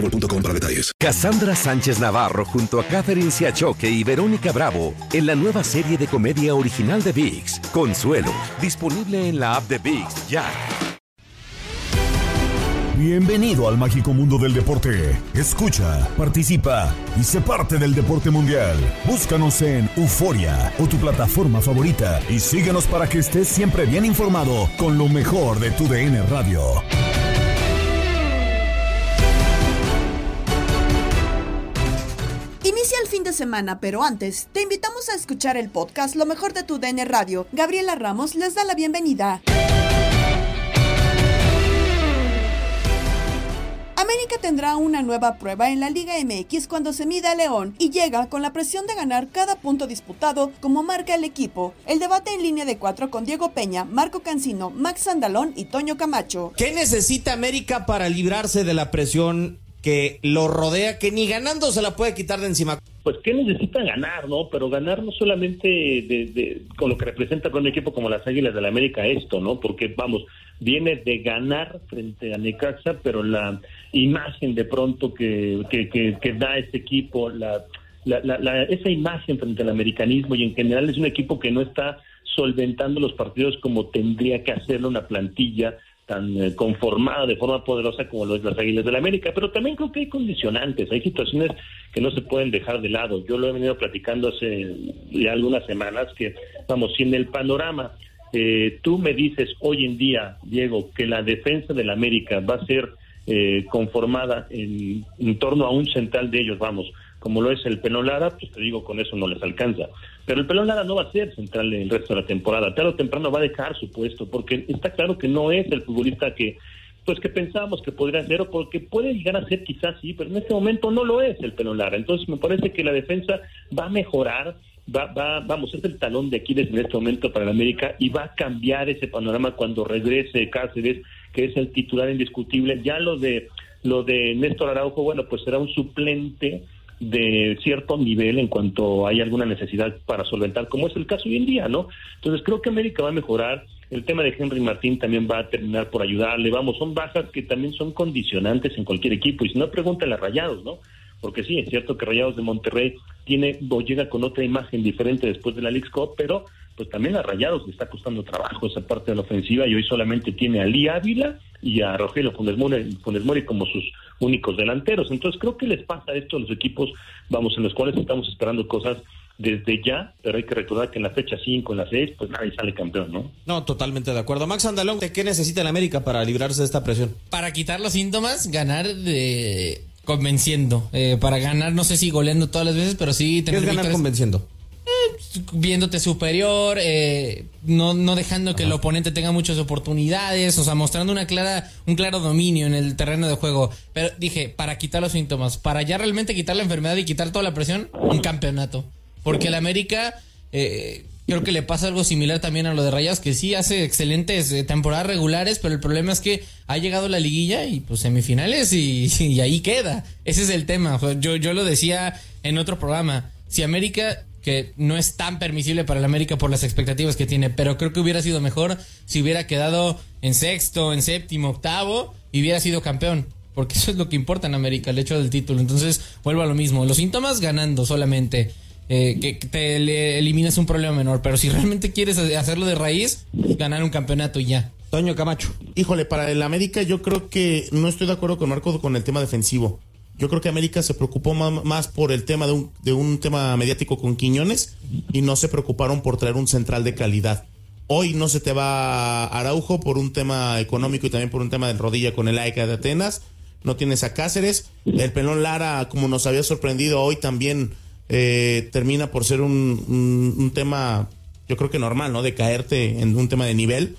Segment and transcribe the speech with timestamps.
[0.00, 0.92] boostmobile.com para detalles.
[0.98, 6.06] Cassandra Sánchez Navarro junto a Catherine Siachoque y Verónica Bravo en la nueva serie de
[6.06, 10.44] comedia original de VIX, Consuelo, disponible en la app de VIX ya.
[12.96, 15.20] Bienvenido al mágico mundo del deporte.
[15.34, 18.78] Escucha, participa y sé parte del deporte mundial.
[19.04, 24.70] Búscanos en Euforia o tu plataforma favorita y síguenos para que estés siempre bien informado
[24.78, 26.62] con lo mejor de tu DN Radio.
[32.66, 36.52] Inicia el fin de semana, pero antes, te invitamos a escuchar el podcast Lo mejor
[36.52, 37.46] de tu DN Radio.
[37.52, 39.40] Gabriela Ramos les da la bienvenida.
[43.94, 47.90] América tendrá una nueva prueba en la Liga MX cuando se mida a León y
[47.90, 51.72] llega con la presión de ganar cada punto disputado como marca el equipo.
[51.86, 55.96] El debate en línea de cuatro con Diego Peña, Marco Cancino, Max Sandalón y Toño
[55.96, 56.52] Camacho.
[56.56, 61.80] ¿Qué necesita América para librarse de la presión que lo rodea, que ni ganando se
[61.80, 62.80] la puede quitar de encima?
[63.04, 64.48] pues qué necesita ganar, ¿no?
[64.50, 68.26] Pero ganar no solamente de, de, con lo que representa con un equipo como las
[68.26, 69.60] Águilas del la América esto, ¿no?
[69.60, 70.24] Porque vamos,
[70.58, 73.60] viene de ganar frente a Necaxa, pero la
[73.92, 77.64] imagen de pronto que, que, que, que da este equipo, la,
[78.04, 81.60] la, la, esa imagen frente al americanismo y en general es un equipo que no
[81.60, 82.00] está
[82.34, 88.08] solventando los partidos como tendría que hacerlo una plantilla tan eh, conformada de forma poderosa
[88.08, 91.02] como lo es las Águilas del la América, pero también creo que hay condicionantes, hay
[91.02, 91.50] situaciones
[91.92, 93.24] que no se pueden dejar de lado.
[93.26, 94.74] Yo lo he venido platicando hace
[95.10, 96.34] ya algunas semanas que,
[96.68, 97.92] vamos, si en el panorama
[98.32, 102.66] eh, tú me dices hoy en día, Diego, que la defensa del América va a
[102.66, 102.90] ser
[103.26, 106.86] eh, conformada en, en torno a un central de ellos, vamos,
[107.26, 109.88] como lo es el Pelón Lara, pues te digo, con eso no les alcanza.
[110.26, 112.72] Pero el Pelón Lara no va a ser central el resto de la temporada.
[112.72, 115.82] Tarde o temprano va a dejar su puesto, porque está claro que no es el
[115.82, 116.56] futbolista que
[117.04, 120.30] pues que pensábamos que podría ser, o porque puede llegar a ser quizás sí, pero
[120.30, 121.96] en este momento no lo es el Pelón Lara.
[121.96, 123.40] Entonces me parece que la defensa
[123.76, 124.58] va a mejorar,
[124.94, 128.08] va, va, vamos, es el talón de Aquiles en este momento para el América y
[128.08, 132.80] va a cambiar ese panorama cuando regrese Cáceres, que es el titular indiscutible.
[132.84, 133.48] Ya lo de
[133.82, 136.62] lo de Néstor Araujo, bueno, pues será un suplente
[137.00, 141.36] de cierto nivel en cuanto hay alguna necesidad para solventar, como es el caso hoy
[141.36, 141.88] en día, ¿no?
[142.16, 143.66] Entonces creo que América va a mejorar.
[143.90, 146.50] El tema de Henry Martín también va a terminar por ayudarle.
[146.50, 149.44] Vamos, son bajas que también son condicionantes en cualquier equipo.
[149.44, 150.78] Y si no, pregúntale a Rayados, ¿no?
[151.20, 152.94] Porque sí, es cierto que Rayados de Monterrey
[153.24, 156.46] tiene o llega con otra imagen diferente después de la League Cup, pero
[156.76, 159.84] pues también a Rayados le está costando trabajo esa parte de la ofensiva y hoy
[159.84, 163.84] solamente tiene a Lee Ávila y a Rogelio Funes Mori, como sus
[164.20, 165.10] únicos delanteros.
[165.10, 166.90] Entonces creo que les pasa esto a los equipos,
[167.30, 168.98] vamos, en los cuales estamos esperando cosas
[169.38, 172.30] desde ya, pero hay que recordar que en la fecha 5, en la 6, pues
[172.30, 173.30] nadie sale campeón, ¿no?
[173.44, 174.46] No, totalmente de acuerdo.
[174.46, 177.14] Max Andalón, ¿qué necesita el América para librarse de esta presión?
[177.30, 180.88] Para quitar los síntomas, ganar de convenciendo.
[180.92, 183.76] Eh, para ganar, no sé si goleando todas las veces, pero sí tener ¿Qué es
[183.76, 184.46] ganar convenciendo?
[184.86, 190.76] Eh, viéndote superior, eh, no, no dejando que el oponente tenga muchas oportunidades, o sea,
[190.76, 193.70] mostrando una clara, un claro dominio en el terreno de juego.
[193.92, 197.42] Pero dije, para quitar los síntomas, para ya realmente quitar la enfermedad y quitar toda
[197.42, 198.84] la presión, un campeonato.
[199.24, 200.14] Porque el América,
[200.52, 203.82] eh, creo que le pasa algo similar también a lo de Rayas, que sí hace
[203.82, 208.72] excelentes temporadas regulares, pero el problema es que ha llegado la liguilla y pues semifinales
[208.72, 210.04] y, y ahí queda.
[210.24, 211.00] Ese es el tema.
[211.18, 213.32] Yo, yo lo decía en otro programa.
[213.48, 217.50] Si América que no es tan permisible para el América por las expectativas que tiene,
[217.50, 222.42] pero creo que hubiera sido mejor si hubiera quedado en sexto, en séptimo, octavo y
[222.42, 223.26] hubiera sido campeón.
[223.56, 225.58] Porque eso es lo que importa en América, el hecho del título.
[225.58, 226.84] Entonces, vuelvo a lo mismo.
[226.84, 228.52] Los síntomas ganando solamente.
[228.88, 231.22] Eh, que te eliminas un problema menor.
[231.22, 234.70] Pero si realmente quieres hacerlo de raíz, ganar un campeonato y ya.
[234.90, 235.52] Toño Camacho.
[235.74, 239.02] Híjole, para el América yo creo que no estoy de acuerdo con Marco con el
[239.02, 239.80] tema defensivo.
[240.18, 243.54] Yo creo que América se preocupó más por el tema de un, de un tema
[243.56, 244.74] mediático con Quiñones
[245.12, 247.44] y no se preocuparon por traer un central de calidad.
[247.86, 251.68] Hoy no se te va Araujo por un tema económico y también por un tema
[251.68, 253.22] de rodilla con el AECA de Atenas.
[253.62, 254.70] No tienes a Cáceres.
[254.86, 257.74] El pelón Lara, como nos había sorprendido hoy, también
[258.08, 261.10] eh, termina por ser un, un, tema,
[261.48, 262.22] yo creo que normal, ¿no?
[262.22, 263.96] De caerte en un tema de nivel.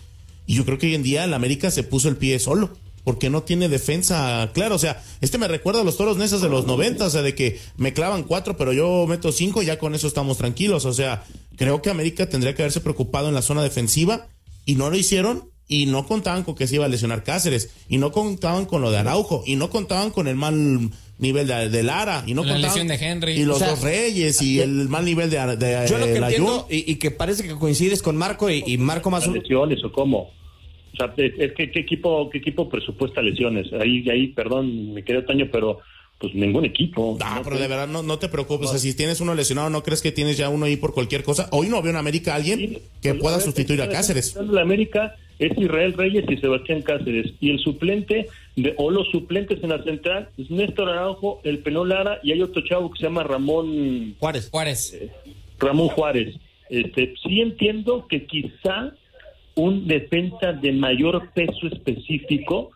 [0.47, 2.71] Y yo creo que hoy en día el América se puso el pie solo
[3.07, 4.75] porque no tiene defensa claro.
[4.75, 7.35] O sea, este me recuerda a los toros nesas de los 90, o sea, de
[7.35, 10.83] que me clavan cuatro, pero yo meto cinco y ya con eso estamos tranquilos.
[10.83, 11.23] O sea,
[11.55, 14.27] creo que América tendría que haberse preocupado en la zona defensiva
[14.65, 17.97] y no lo hicieron y no contaban con que se iba a lesionar Cáceres y
[17.97, 22.25] no contaban con lo de Araujo y no contaban con el mal nivel de, Lara
[22.27, 23.31] y no la contaban de Henry.
[23.39, 26.95] y los dos Reyes y el mal nivel de, de yo lo que entiendo y,
[26.95, 30.35] que parece que coincides con Marco y, Marco más lesiones o cómo
[30.97, 33.71] o sea, es que qué equipo, qué equipo presupuesta lesiones.
[33.73, 35.79] Ahí, ahí, perdón, me quedé Taño, pero
[36.17, 37.17] pues ningún equipo.
[37.21, 38.69] Ah, pero de verdad no, no te preocupes.
[38.69, 41.23] O sea, si tienes uno lesionado, ¿no crees que tienes ya uno ahí por cualquier
[41.23, 41.47] cosa?
[41.51, 44.35] Hoy no veo en América alguien que pues, pueda sustituir a Cáceres.
[44.35, 47.33] La América es Israel Reyes y Sebastián Cáceres.
[47.39, 51.89] Y el suplente, de, o los suplentes en la central, es Néstor Araujo, el Penol
[51.89, 54.49] Lara y hay otro chavo que se llama Ramón Juárez.
[54.49, 54.93] Juárez.
[54.93, 55.11] Eh,
[55.59, 56.35] Ramón Juárez.
[56.69, 58.93] Este, sí entiendo que quizá
[59.57, 62.71] un defensa de mayor peso específico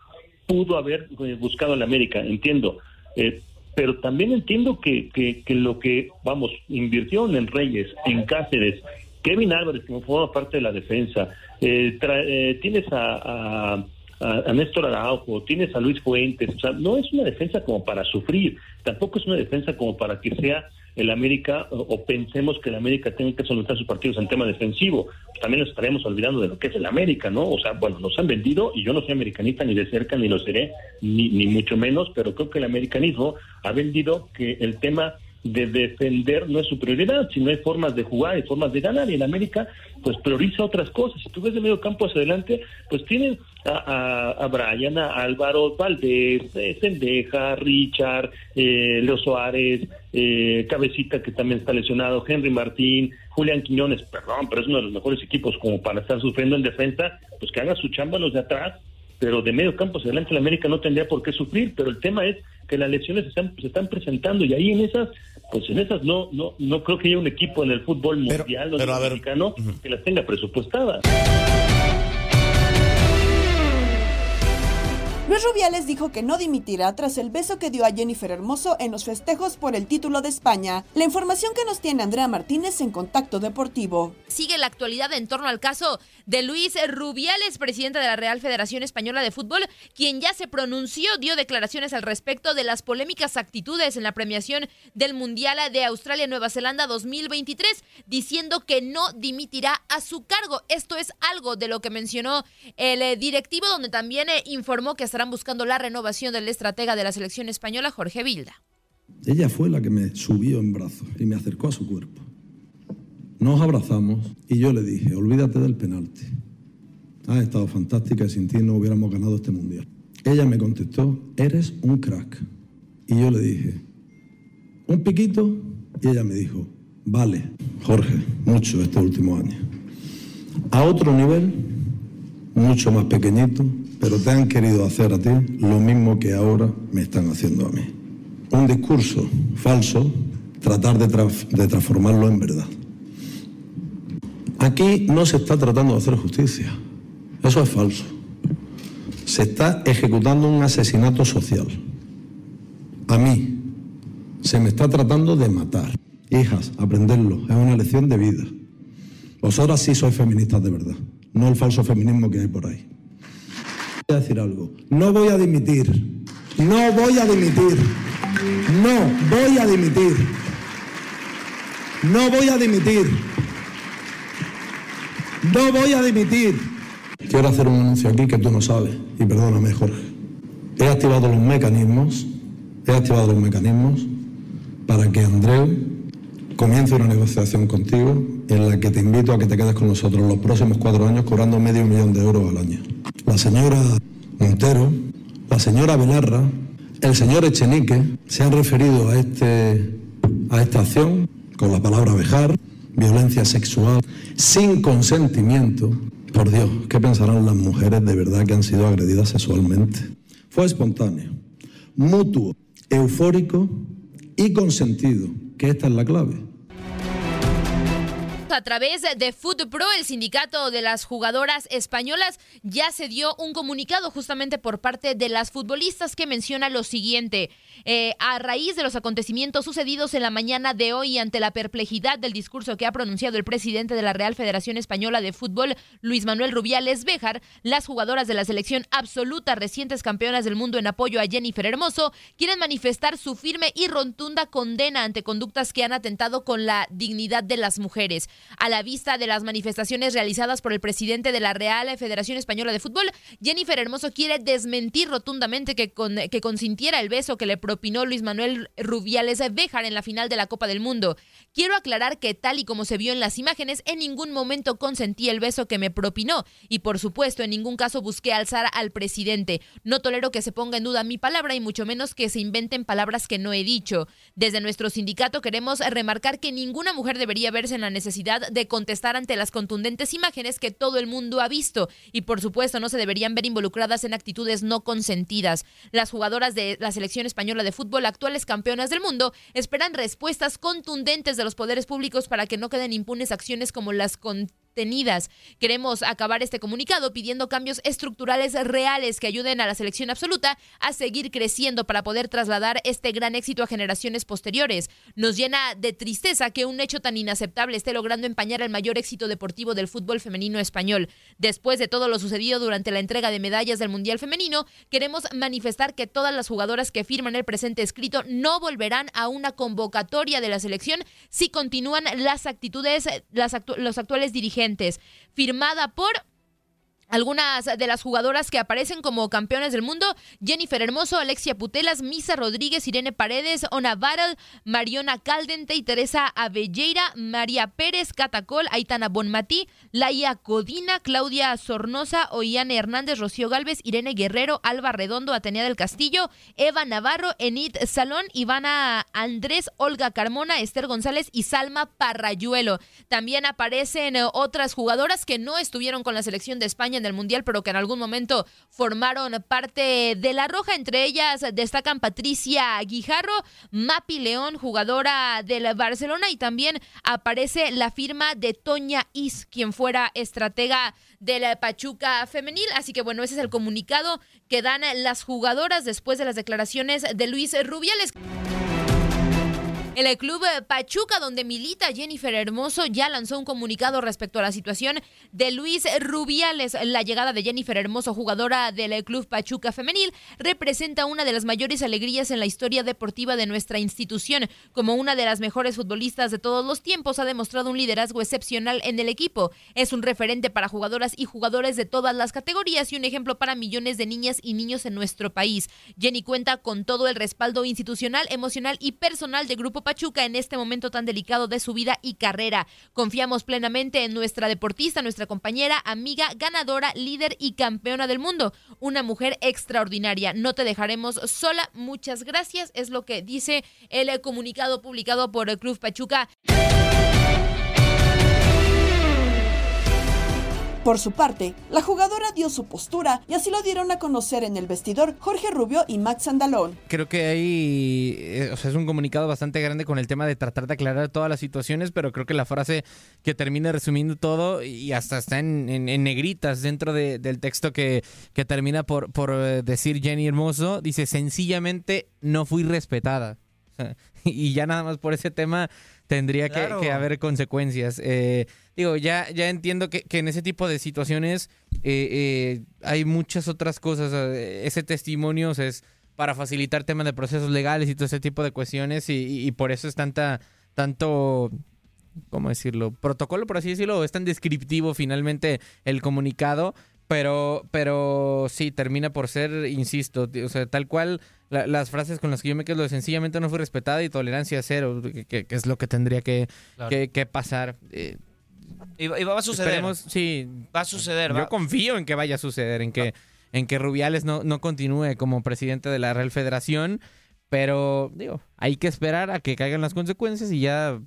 [0.46, 2.78] pudo haber eh, buscado en América, entiendo.
[3.16, 3.40] Eh,
[3.74, 8.82] pero también entiendo que, que, lo que, vamos, invirtieron en Reyes, en Cáceres,
[9.22, 11.30] Kevin Álvarez, que forma parte de la defensa,
[11.60, 13.86] eh, tienes a, a,
[14.20, 18.04] a, Néstor Araujo, tienes a Luis Fuentes, o sea, no es una defensa como para
[18.04, 22.76] sufrir, tampoco es una defensa como para que sea el América o, pensemos que el
[22.76, 25.08] América tiene que solventar sus partidos en tema defensivo.
[25.40, 27.48] también nos estaremos olvidando de lo que es el América, ¿no?
[27.48, 30.28] O sea, bueno, nos han vendido y yo no soy americanista ni de cerca ni
[30.28, 34.78] lo seré, ni, ni mucho menos, pero creo que el americanismo ha vendido que el
[34.78, 38.80] tema de defender no es su prioridad, sino hay formas de jugar y formas de
[38.80, 39.10] ganar.
[39.10, 39.66] Y en América,
[40.02, 41.20] pues prioriza otras cosas.
[41.20, 45.76] Si tú ves de medio campo hacia adelante, pues tienen a, a, Brian, a Álvaro
[45.76, 53.12] Valdés, eh, Sendeja, Richard, eh, Leo Suárez, eh, Cabecita, que también está lesionado, Henry Martín,
[53.30, 56.62] Julián Quiñones, perdón, pero es uno de los mejores equipos como para estar sufriendo en
[56.62, 58.74] defensa, pues que haga su chamba los de atrás
[59.22, 62.00] pero de medio campo hacia adelante la América no tendría por qué sufrir, pero el
[62.00, 62.38] tema es
[62.72, 65.10] que las lesiones se están, se están presentando y ahí en esas,
[65.50, 68.72] pues en esas no, no, no creo que haya un equipo en el fútbol mundial
[68.72, 71.02] o americano que las tenga presupuestadas.
[75.32, 78.92] Luis Rubiales dijo que no dimitirá tras el beso que dio a Jennifer Hermoso en
[78.92, 80.84] los festejos por el título de España.
[80.92, 84.14] La información que nos tiene Andrea Martínez en Contacto Deportivo.
[84.28, 88.82] Sigue la actualidad en torno al caso de Luis Rubiales, presidente de la Real Federación
[88.82, 89.62] Española de Fútbol,
[89.94, 94.68] quien ya se pronunció, dio declaraciones al respecto de las polémicas actitudes en la premiación
[94.92, 100.60] del Mundial de Australia-Nueva Zelanda 2023, diciendo que no dimitirá a su cargo.
[100.68, 102.44] Esto es algo de lo que mencionó
[102.76, 107.04] el eh, directivo, donde también eh, informó que estará buscando la renovación del estratega de
[107.04, 108.62] la selección española, Jorge Vilda.
[109.26, 112.22] Ella fue la que me subió en brazos y me acercó a su cuerpo.
[113.38, 116.26] Nos abrazamos y yo le dije, olvídate del penalti.
[117.26, 119.86] Has estado fantástica y sin ti no hubiéramos ganado este mundial.
[120.24, 122.40] Ella me contestó, eres un crack.
[123.06, 123.80] Y yo le dije,
[124.86, 125.56] un piquito.
[126.00, 126.66] Y ella me dijo,
[127.04, 127.50] vale,
[127.82, 129.56] Jorge, mucho este último año.
[130.70, 131.71] A otro nivel,
[132.62, 133.64] mucho más pequeñito,
[134.00, 137.70] pero te han querido hacer a ti lo mismo que ahora me están haciendo a
[137.70, 137.82] mí.
[138.50, 140.10] Un discurso falso,
[140.60, 141.08] tratar de,
[141.68, 142.66] transformarlo en verdad.
[144.58, 146.72] Aquí no se está tratando de hacer justicia,
[147.42, 148.04] eso es falso.
[149.24, 151.66] Se está ejecutando un asesinato social.
[153.08, 153.58] A mí
[154.42, 155.90] se me está tratando de matar.
[156.30, 158.44] Hijas, aprenderlo, es una lección de vida.
[159.40, 160.96] Vosotras sí sois feministas de verdad,
[161.32, 162.92] no el falso feminismo que hay por ahí
[164.12, 164.72] a decir algo.
[164.90, 166.24] No voy a dimitir.
[166.58, 167.78] No voy a dimitir.
[168.82, 170.16] No voy a dimitir.
[172.02, 173.06] No voy a dimitir.
[175.52, 176.60] No voy a dimitir.
[177.28, 178.94] Quiero hacer un anuncio aquí que tú no sabes.
[179.18, 180.02] Y perdóname, Jorge.
[180.78, 182.26] He activado los mecanismos.
[182.86, 184.06] He activado los mecanismos
[184.86, 185.68] para que Andreu
[186.56, 188.20] comience una negociación contigo
[188.52, 191.24] en la que te invito a que te quedes con nosotros los próximos cuatro años
[191.24, 192.80] cobrando medio millón de euros al año.
[193.26, 193.80] La señora
[194.38, 194.92] Montero,
[195.48, 196.42] la señora Belarra,
[197.00, 199.98] el señor Echenique se han referido a, este,
[200.50, 202.54] a esta acción con la palabra vejar,
[202.96, 204.00] violencia sexual,
[204.36, 205.90] sin consentimiento.
[206.32, 209.98] Por Dios, ¿qué pensarán las mujeres de verdad que han sido agredidas sexualmente?
[210.50, 211.30] Fue espontáneo,
[211.96, 212.54] mutuo
[212.90, 213.68] eufórico
[214.36, 216.51] y consentido, que esta es la clave.
[218.52, 219.34] A través de
[219.70, 225.14] Pro, el sindicato de las jugadoras españolas, ya se dio un comunicado justamente por parte
[225.14, 227.50] de las futbolistas que menciona lo siguiente.
[227.86, 232.18] Eh, a raíz de los acontecimientos sucedidos en la mañana de hoy ante la perplejidad
[232.18, 236.26] del discurso que ha pronunciado el presidente de la Real Federación Española de Fútbol, Luis
[236.26, 241.20] Manuel Rubiales Béjar, las jugadoras de la selección absoluta, recientes campeonas del mundo en apoyo
[241.20, 246.44] a Jennifer Hermoso, quieren manifestar su firme y rotunda condena ante conductas que han atentado
[246.44, 248.28] con la dignidad de las mujeres.
[248.58, 252.72] A la vista de las manifestaciones realizadas por el presidente de la Real Federación Española
[252.72, 253.10] de Fútbol,
[253.42, 258.70] Jennifer Hermoso quiere desmentir rotundamente que, que consintiera el beso que le opinó Luis Manuel
[258.76, 261.16] Rubiales Béjar en la final de la Copa del Mundo.
[261.52, 265.28] Quiero aclarar que tal y como se vio en las imágenes, en ningún momento consentí
[265.28, 269.60] el beso que me propinó y por supuesto en ningún caso busqué alzar al presidente.
[269.84, 272.84] No tolero que se ponga en duda mi palabra y mucho menos que se inventen
[272.84, 274.08] palabras que no he dicho.
[274.34, 279.16] Desde nuestro sindicato queremos remarcar que ninguna mujer debería verse en la necesidad de contestar
[279.16, 282.98] ante las contundentes imágenes que todo el mundo ha visto y por supuesto no se
[282.98, 285.64] deberían ver involucradas en actitudes no consentidas.
[285.90, 291.36] Las jugadoras de la selección española de fútbol, actuales campeonas del mundo, esperan respuestas contundentes
[291.36, 294.50] de los poderes públicos para que no queden impunes acciones como las con
[295.58, 300.92] Queremos acabar este comunicado pidiendo cambios estructurales reales que ayuden a la selección absoluta a
[300.92, 304.88] seguir creciendo para poder trasladar este gran éxito a generaciones posteriores.
[305.14, 309.28] Nos llena de tristeza que un hecho tan inaceptable esté logrando empañar el mayor éxito
[309.28, 311.08] deportivo del fútbol femenino español.
[311.38, 315.94] Después de todo lo sucedido durante la entrega de medallas del Mundial Femenino, queremos manifestar
[315.94, 320.48] que todas las jugadoras que firman el presente escrito no volverán a una convocatoria de
[320.48, 324.61] la selección si continúan las actitudes, las los actuales dirigentes
[325.34, 326.12] firmada por
[327.12, 330.06] algunas de las jugadoras que aparecen como campeones del mundo,
[330.42, 337.12] Jennifer Hermoso, Alexia Putelas, Misa Rodríguez, Irene Paredes, Ona Battle, Mariona Caldente y Teresa Avelleira,
[337.14, 344.60] María Pérez, Catacol, Aitana Bonmatí, Laia Codina, Claudia Sornosa, Oiane Hernández, Rocío Galvez, Irene Guerrero,
[344.62, 351.28] Alba Redondo, Atenea del Castillo, Eva Navarro, Enid Salón, Ivana Andrés, Olga Carmona, Esther González
[351.30, 352.78] y Salma Parrayuelo.
[353.08, 357.44] También aparecen eh, otras jugadoras que no estuvieron con la selección de España del Mundial,
[357.44, 360.74] pero que en algún momento formaron parte de la Roja.
[360.74, 363.32] Entre ellas destacan Patricia Guijarro,
[363.70, 370.10] Mapi León, jugadora del Barcelona, y también aparece la firma de Toña Is, quien fuera
[370.14, 372.66] estratega de la Pachuca femenil.
[372.74, 377.04] Así que bueno, ese es el comunicado que dan las jugadoras después de las declaraciones
[377.14, 378.12] de Luis Rubiales.
[379.94, 385.00] El club Pachuca, donde milita Jennifer Hermoso, ya lanzó un comunicado respecto a la situación
[385.32, 386.74] de Luis Rubiales.
[386.82, 391.82] La llegada de Jennifer Hermoso, jugadora del club Pachuca Femenil, representa una de las mayores
[391.82, 394.48] alegrías en la historia deportiva de nuestra institución.
[394.72, 398.80] Como una de las mejores futbolistas de todos los tiempos, ha demostrado un liderazgo excepcional
[398.84, 399.50] en el equipo.
[399.74, 403.54] Es un referente para jugadoras y jugadores de todas las categorías y un ejemplo para
[403.54, 405.68] millones de niñas y niños en nuestro país.
[406.00, 410.56] Jenny cuenta con todo el respaldo institucional, emocional y personal de Grupo Pachuca en este
[410.56, 412.66] momento tan delicado de su vida y carrera.
[412.92, 418.52] Confiamos plenamente en nuestra deportista, nuestra compañera, amiga, ganadora, líder y campeona del mundo.
[418.80, 420.32] Una mujer extraordinaria.
[420.32, 421.70] No te dejaremos sola.
[421.72, 422.70] Muchas gracias.
[422.74, 426.28] Es lo que dice el comunicado publicado por el Club Pachuca.
[430.84, 434.56] Por su parte, la jugadora dio su postura y así lo dieron a conocer en
[434.56, 436.76] el vestidor Jorge Rubio y Max Andalón.
[436.88, 440.34] Creo que ahí eh, o sea, es un comunicado bastante grande con el tema de
[440.34, 442.84] tratar de aclarar todas las situaciones, pero creo que la frase
[443.22, 448.82] que termina resumiendo todo y hasta está en, negritas dentro del texto que, que termina
[448.82, 453.38] por, por eh, decir Jenny Hermoso, dice sencillamente no fui respetada.
[454.24, 455.70] y ya nada más por ese tema
[456.06, 458.00] tendría que, haber consecuencias.
[458.02, 461.50] Eh, digo, ya, ya entiendo que, en ese tipo de situaciones
[461.82, 464.12] eh, eh, hay muchas otras cosas.
[464.12, 465.84] Ese testimonio es
[466.16, 469.88] para facilitar temas de procesos legales y todo ese tipo de cuestiones y, por eso
[469.88, 470.40] es tanta,
[470.74, 471.50] tanto...
[472.28, 472.90] ¿Cómo decirlo?
[472.90, 476.74] Protocolo, por así decirlo, es tan descriptivo finalmente el comunicado,
[477.08, 482.42] pero, pero sí, termina por ser, insisto, o sea, tal cual las frases con las
[482.42, 485.86] que yo me quedo, sencillamente no fui respetada y tolerancia cero, que, es lo que
[485.86, 486.48] tendría que,
[486.88, 487.76] que, pasar.
[487.90, 488.16] Eh,
[488.98, 489.82] y, va a suceder.
[489.94, 490.48] sí.
[490.74, 491.34] Va a suceder.
[491.34, 493.14] Yo confío en que vaya a suceder, en que,
[493.52, 497.00] en que Rubiales no, no continúe como presidente de la Real Federación.
[497.52, 500.98] Pero, digo, hay que esperar a que caigan las consecuencias y ya,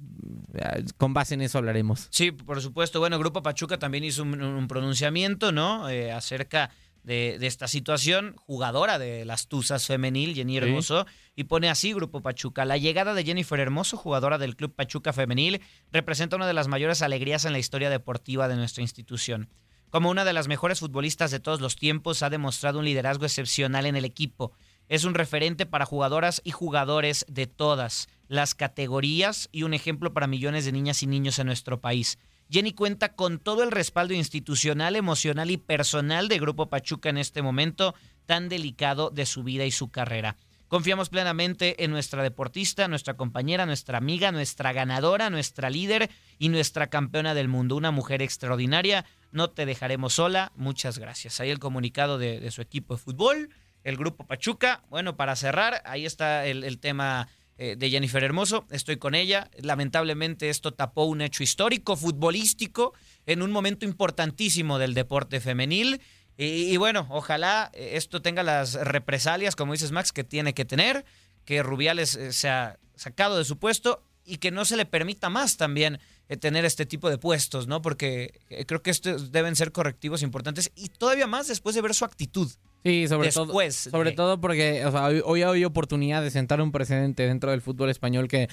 [0.98, 2.08] con base en eso hablaremos.
[2.12, 3.00] Sí, por supuesto.
[3.00, 5.90] Bueno, Grupo Pachuca también hizo un, pronunciamiento, ¿no?
[5.90, 6.70] Eh, acerca
[7.06, 10.58] de, de esta situación, jugadora de las Tuzas femenil, Jenny Sí.
[10.58, 12.66] Hermoso, y pone así Grupo Pachuca.
[12.66, 17.02] La llegada de Jennifer Hermoso, jugadora del Club Pachuca Femenil, representa una de las mayores
[17.02, 19.50] alegrías en la historia deportiva de nuestra institución.
[19.92, 23.86] Como una de las mejores futbolistas de todos los tiempos, ha demostrado un liderazgo excepcional
[23.86, 24.52] en el equipo.
[24.90, 30.28] Es un referente para jugadoras y jugadores de todas las categorías y un ejemplo para
[30.28, 32.18] millones de niñas y niños en nuestro país.
[32.50, 37.42] Jenny cuenta con todo el respaldo institucional, emocional y personal de Grupo Pachuca en este
[37.42, 40.38] momento tan delicado de su vida y su carrera.
[40.68, 46.10] Confiamos plenamente en nuestra deportista, nuestra compañera, nuestra amiga, nuestra ganadora, nuestra líder
[46.40, 47.76] y nuestra campeona del mundo.
[47.76, 49.06] Una mujer extraordinaria.
[49.32, 50.52] No te dejaremos sola.
[50.56, 51.40] Muchas gracias.
[51.40, 53.50] Ahí el comunicado de, su equipo de fútbol,
[53.84, 54.84] el grupo Pachuca.
[54.90, 58.66] Bueno, para cerrar, ahí está el tema eh, de Jennifer Hermoso.
[58.70, 59.50] Estoy con ella.
[59.58, 62.94] Lamentablemente esto tapó un hecho histórico, futbolístico,
[63.26, 66.02] en un momento importantísimo del deporte femenil.
[66.38, 71.06] Y, bueno, ojalá eh, esto tenga las represalias, como dices Max, que tiene que tener,
[71.46, 75.56] que Rubiales eh, sea sacado de su puesto y que no se le permita más
[75.56, 76.00] también
[76.42, 77.82] tener este tipo de puestos, ¿no?
[77.82, 82.04] Porque creo que estos deben ser correctivos importantes y todavía más después de ver su
[82.04, 82.52] actitud.
[82.86, 83.92] Sí, sobre Después todo.
[83.92, 87.62] Sobre de- todo porque o sea, hoy, hay oportunidad de sentar un precedente dentro del
[87.62, 88.48] fútbol español que,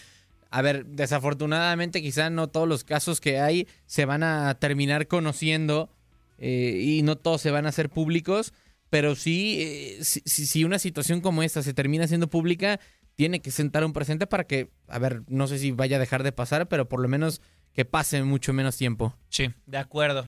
[0.50, 5.90] a ver, desafortunadamente quizá no todos los casos que hay se van a terminar conociendo
[6.38, 8.54] eh, y no todos se van a hacer públicos,
[8.90, 12.80] pero sí, eh, si, si- si una situación como esta se termina siendo pública,
[13.14, 16.22] tiene que sentar un presente para que, a ver, no sé si vaya a dejar
[16.22, 17.42] de pasar, pero por lo menos
[17.74, 19.14] que pase mucho menos tiempo.
[19.28, 20.24] Sí, de acuerdo.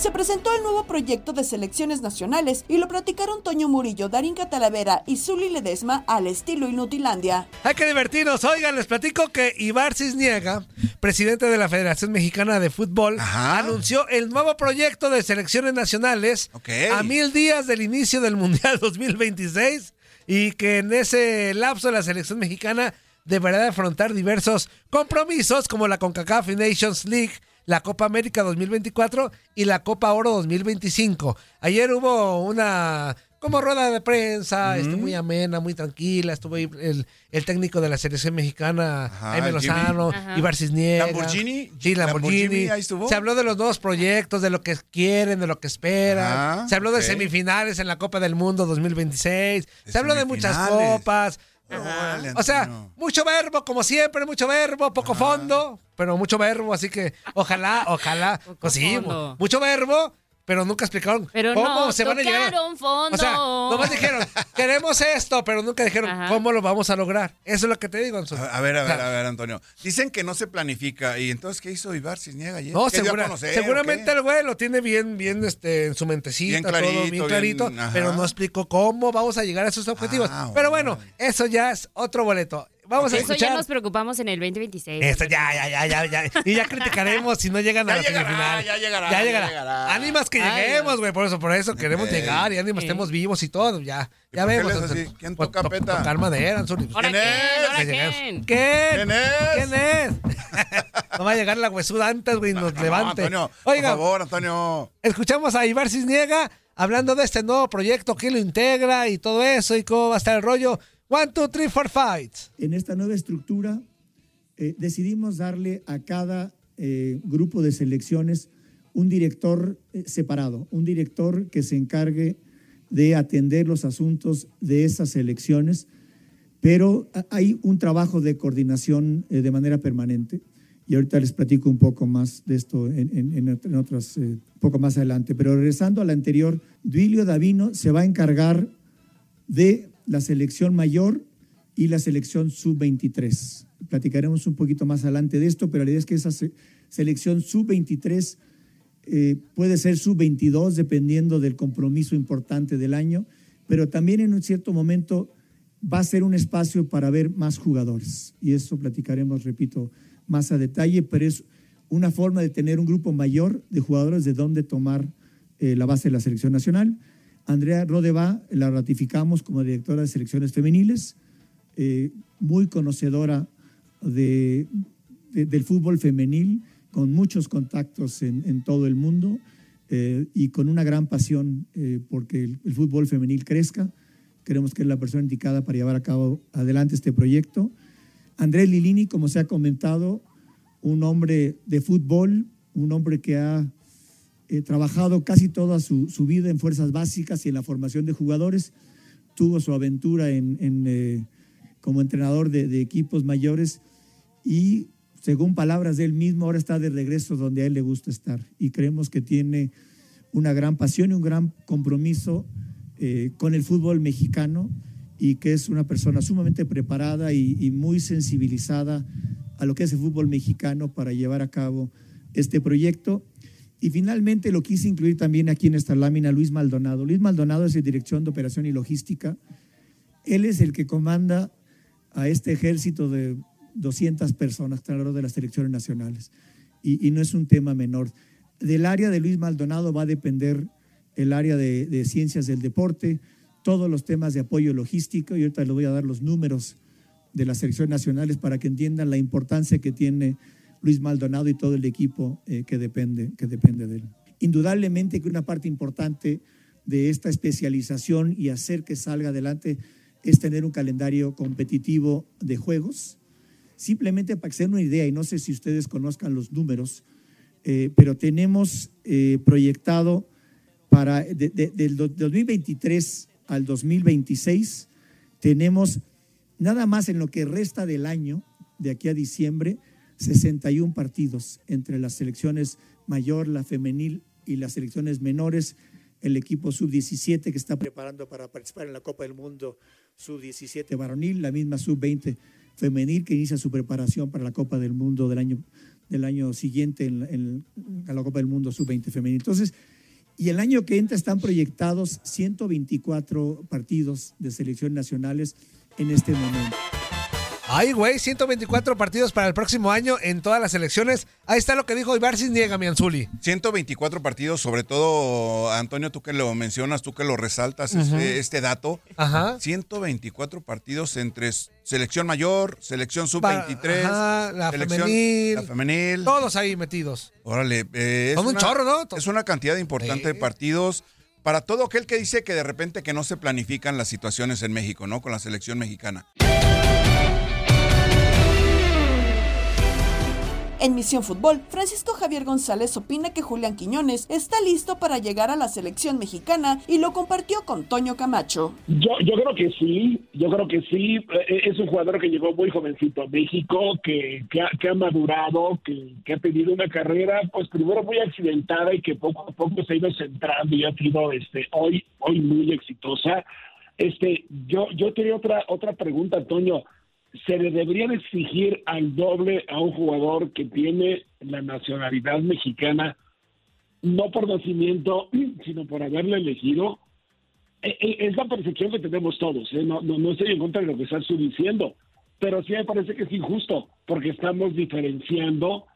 [0.00, 5.02] Se presentó el nuevo proyecto de selecciones nacionales y lo platicaron Toño Murillo, Darín Catalavera
[5.06, 7.48] y Zuli Ledesma al estilo Inutilandia.
[7.64, 8.42] Hay que divertirnos.
[8.44, 10.66] Oigan, les platico que Ibar Cisniega,
[11.00, 16.50] presidente de la Federación Mexicana de Fútbol, anunció el nuevo proyecto de selecciones nacionales
[16.94, 19.92] a mil días del inicio del Mundial 2026
[20.26, 22.94] y que en ese lapso la selección mexicana
[23.26, 27.34] deberá de afrontar diversos compromisos como la CONCACAF Nations League,
[27.66, 31.36] la Copa América 2024 y la Copa Oro 2025.
[31.60, 36.34] Ayer hubo una como rueda de prensa, este, muy amena, muy tranquila.
[36.34, 39.74] Estuvo ahí el, el técnico de la selección mexicana, Jaime el Jimmy.
[39.74, 40.38] Lozano, Ajá.
[40.38, 41.06] Ibar Cisniega.
[41.06, 41.72] Lamborghini.
[41.78, 42.38] Sí, Lamborghini.
[42.42, 43.08] Lamborghini, ahí estuvo.
[43.08, 46.68] Se habló de los nuevos proyectos, de lo que quieren, de lo que esperan.
[46.68, 49.66] Se habló de semifinales en la Copa del Mundo 2026.
[49.86, 51.40] Se habló de muchas copas.
[51.70, 56.90] Órale, O sea, mucho verbo, como siempre, mucho verbo, poco fondo, pero mucho verbo, así
[56.90, 58.98] que ojalá, ojalá, pues sí,
[59.38, 60.12] mucho verbo,
[60.50, 62.52] pero nunca explicaron Pero cómo no se van a llegar.
[62.76, 63.14] fondo.
[63.14, 66.26] O sea, nomás dijeron, queremos esto, pero nunca dijeron Ajá.
[66.28, 67.36] cómo lo vamos a lograr.
[67.44, 68.36] Eso es lo que te digo, Anzul.
[68.38, 69.62] A ver, a O ver, sea, a ver, Antonio.
[69.84, 71.20] Dicen que no se planifica.
[71.20, 72.72] ¿Y entonces qué hizo Ibar Cisniega ayer?
[72.74, 75.94] No, ¿Qué dio a segura- conocer, seguramente el güey lo tiene bien, bien este, en
[75.94, 77.90] su mentecita, Bien todo clarito, bien clarito, bien, ajá.
[77.92, 80.28] pero no explicó cómo vamos a llegar a esos objetivos.
[80.32, 82.66] Ah, pero bueno, eso ya es otro boleto.
[82.90, 83.54] Vamos a Eso ya escuchar.
[83.56, 85.04] nos preocupamos en el 2026.
[85.04, 86.30] Esto ya, ya, ya, ya, ya.
[86.44, 88.64] Y ya criticaremos si no llegan a la llegará, semifinal.
[88.64, 89.94] ya llegará, Ya ya llegará.
[89.94, 91.12] Ánimas que Ay, lleguemos, güey.
[91.12, 92.12] Por eso, por eso queremos Eh.
[92.20, 92.86] llegar y ánimas Eh.
[92.88, 93.80] estemos vivos y todo.
[93.80, 94.72] Ya, ya vemos.
[95.20, 95.98] ¿Quién toca peta?
[95.98, 96.88] Tocar madera, Anzul.
[96.92, 97.34] ¿Ahora ¿Quién quién?
[97.34, 97.68] es?
[97.68, 98.16] ¿Ahora Que llegamos.
[98.16, 98.44] quién?
[98.44, 98.94] ¿Quién?
[98.96, 99.30] ¿Quién es?
[99.54, 100.12] ¿Quién es?
[101.18, 103.22] no va a llegar la huesuda antes, güey, nos No, levante.
[103.22, 104.90] Antonio, Oiga, por favor, Antonio.
[105.02, 109.76] escuchamos a Ibar Cisniega hablando de este nuevo proyecto, quién lo integra y todo eso
[109.76, 110.80] y cómo va a estar el rollo.
[111.12, 112.32] One, two, three, four, fight.
[112.58, 113.82] En esta nueva estructura
[114.56, 118.48] eh, decidimos darle a cada eh, grupo de selecciones
[118.94, 122.36] un director eh, separado, un director que se encargue
[122.90, 125.88] de atender los asuntos de esas selecciones,
[126.60, 130.40] pero hay un trabajo de coordinación eh, de manera permanente.
[130.86, 134.16] Y ahorita les platico un poco más de esto en, en- en ot- en otras,
[134.16, 135.34] eh, poco más adelante.
[135.36, 138.68] Pero regresando al anterior, Duilio Davino se va a encargar
[139.46, 141.24] de la selección mayor
[141.76, 143.66] y la selección sub-23.
[143.88, 146.50] Platicaremos un poquito más adelante de esto, pero la idea es que esa se-
[146.88, 148.36] selección sub-23
[149.06, 153.24] eh, puede ser sub-22 dependiendo del compromiso importante del año,
[153.68, 155.32] pero también en un cierto momento
[155.80, 158.34] va a ser un espacio para ver más jugadores.
[158.40, 159.92] Y eso platicaremos, repito,
[160.26, 161.44] más a detalle, pero es
[161.88, 165.08] una forma de tener un grupo mayor de jugadores de dónde tomar
[165.60, 166.98] eh, la base de la selección nacional.
[167.46, 171.16] Andrea Rodeva la ratificamos como directora de selecciones femeniles,
[171.76, 173.48] eh, muy conocedora
[174.02, 174.66] de,
[175.32, 179.38] de- del fútbol femenil, con muchos contactos en, todo el mundo
[179.88, 183.92] eh, y con una gran pasión eh, porque el, el fútbol femenil crezca.
[184.42, 187.70] Creemos que es la persona indicada para llevar a cabo adelante este proyecto.
[188.38, 190.22] Andrés Lilini, como se ha comentado,
[190.80, 193.70] un hombre de fútbol, un hombre que ha
[194.52, 198.72] eh, trabajado casi toda su, vida en fuerzas básicas y en la formación de jugadores.
[199.36, 200.58] Tuvo su aventura en,
[200.88, 201.24] eh,
[201.80, 203.80] como entrenador de, equipos mayores
[204.44, 204.88] y,
[205.22, 208.44] según palabras de él mismo, ahora está de regreso donde a él le gusta estar.
[208.58, 209.70] Y creemos que tiene
[210.32, 212.44] una gran pasión y un gran compromiso
[212.98, 214.68] eh, con el fútbol mexicano
[215.16, 219.06] y que es una persona sumamente preparada y muy sensibilizada
[219.58, 221.92] a lo que es el fútbol mexicano para llevar a cabo
[222.34, 223.24] este proyecto.
[223.80, 227.06] Y finalmente lo quise incluir también aquí en esta lámina Luis Maldonado.
[227.06, 229.38] Luis Maldonado es el dirección de operación y logística.
[230.26, 231.50] Él es el que comanda
[232.12, 233.38] a este ejército de
[233.74, 236.30] 200 personas alrededor de las selecciones nacionales.
[236.82, 238.10] Y, no es un tema menor.
[238.58, 240.68] Del área de Luis Maldonado va a depender
[241.16, 243.20] el área de, de ciencias del deporte,
[243.64, 246.76] todos los temas de apoyo logístico, y ahorita les voy a dar los números
[247.32, 250.36] de las selecciones nacionales para que entiendan la importancia que tiene
[250.82, 254.08] Luis Maldonado y todo el equipo eh, que, depende, que depende de él.
[254.38, 256.40] Indudablemente que una parte importante
[256.86, 259.78] de esta especialización y hacer que salga adelante
[260.22, 263.18] es tener un calendario competitivo de juegos.
[263.76, 267.04] Simplemente para que se den una idea, y no sé si ustedes conozcan los números,
[267.64, 270.26] eh, pero tenemos eh, proyectado
[270.88, 274.88] para del 2023 al 2026,
[275.40, 276.00] tenemos
[276.58, 278.42] nada más en lo que resta del año,
[278.78, 279.78] de aquí a diciembre,
[280.20, 285.76] 61 partidos entre las selecciones mayor, la femenil y las selecciones menores,
[286.20, 289.78] el equipo sub-17 que está preparando para participar en la Copa del Mundo
[290.16, 292.36] sub-17 varonil, la misma sub-20
[292.76, 295.64] femenil que inicia su preparación para la Copa del Mundo del año,
[296.10, 297.64] del año siguiente en,
[298.06, 299.40] la Copa del Mundo sub-20 femenil.
[299.40, 299.72] Entonces,
[300.36, 305.56] y el año que entra están proyectados 124 partidos de selecciones nacionales
[305.96, 306.76] en este momento.
[307.72, 311.28] Ay, güey, 124 partidos para el próximo año en todas las elecciones.
[311.46, 313.28] Ahí está lo que dijo Ibar Niega, Mianzuli.
[313.42, 318.60] 124 partidos, sobre todo, Antonio, tú que lo mencionas, tú que lo resaltas, este, este,
[318.60, 318.98] dato.
[319.16, 319.60] Ajá.
[319.60, 321.48] 124 partidos entre
[321.84, 326.24] selección mayor, selección sub-23, la femenil, la femenil.
[326.24, 327.32] Todos ahí metidos.
[327.44, 327.86] Órale.
[327.92, 329.16] Eh, es un chorro, ¿no?
[329.16, 331.04] Es una cantidad importante de partidos
[331.44, 334.72] para todo aquel que dice que de repente que no se planifican las situaciones en
[334.72, 335.22] México, ¿no?
[335.22, 336.26] Con la selección mexicana.
[340.82, 345.56] En Misión Fútbol, Francisco Javier González opina que Julián Quiñones está listo para llegar a
[345.56, 348.72] la selección mexicana y lo compartió con Toño Camacho.
[348.88, 351.16] Yo, yo creo que sí, yo creo que sí.
[351.16, 356.14] Eh, es un jugador que llegó muy jovencito a México, que, que, ha, madurado, que,
[356.24, 359.92] que, ha tenido una carrera, pues primero muy accidentada y que poco a poco se
[359.92, 363.44] ha ido centrando y ha sido este, hoy, hoy muy exitosa.
[363.98, 366.84] Este, yo, yo tenía otra, otra pregunta, Toño
[367.46, 373.16] se le deberían exigir al doble a un jugador que tiene la nacionalidad mexicana,
[374.02, 375.28] no por nacimiento,
[375.64, 376.98] sino por haberle elegido.
[377.82, 379.82] E, e, es la percepción que tenemos todos, ¿eh?
[379.82, 381.94] no, no, estoy en contra de lo que estás diciendo,
[382.38, 385.86] pero sí me parece que es injusto, porque estamos diferenciando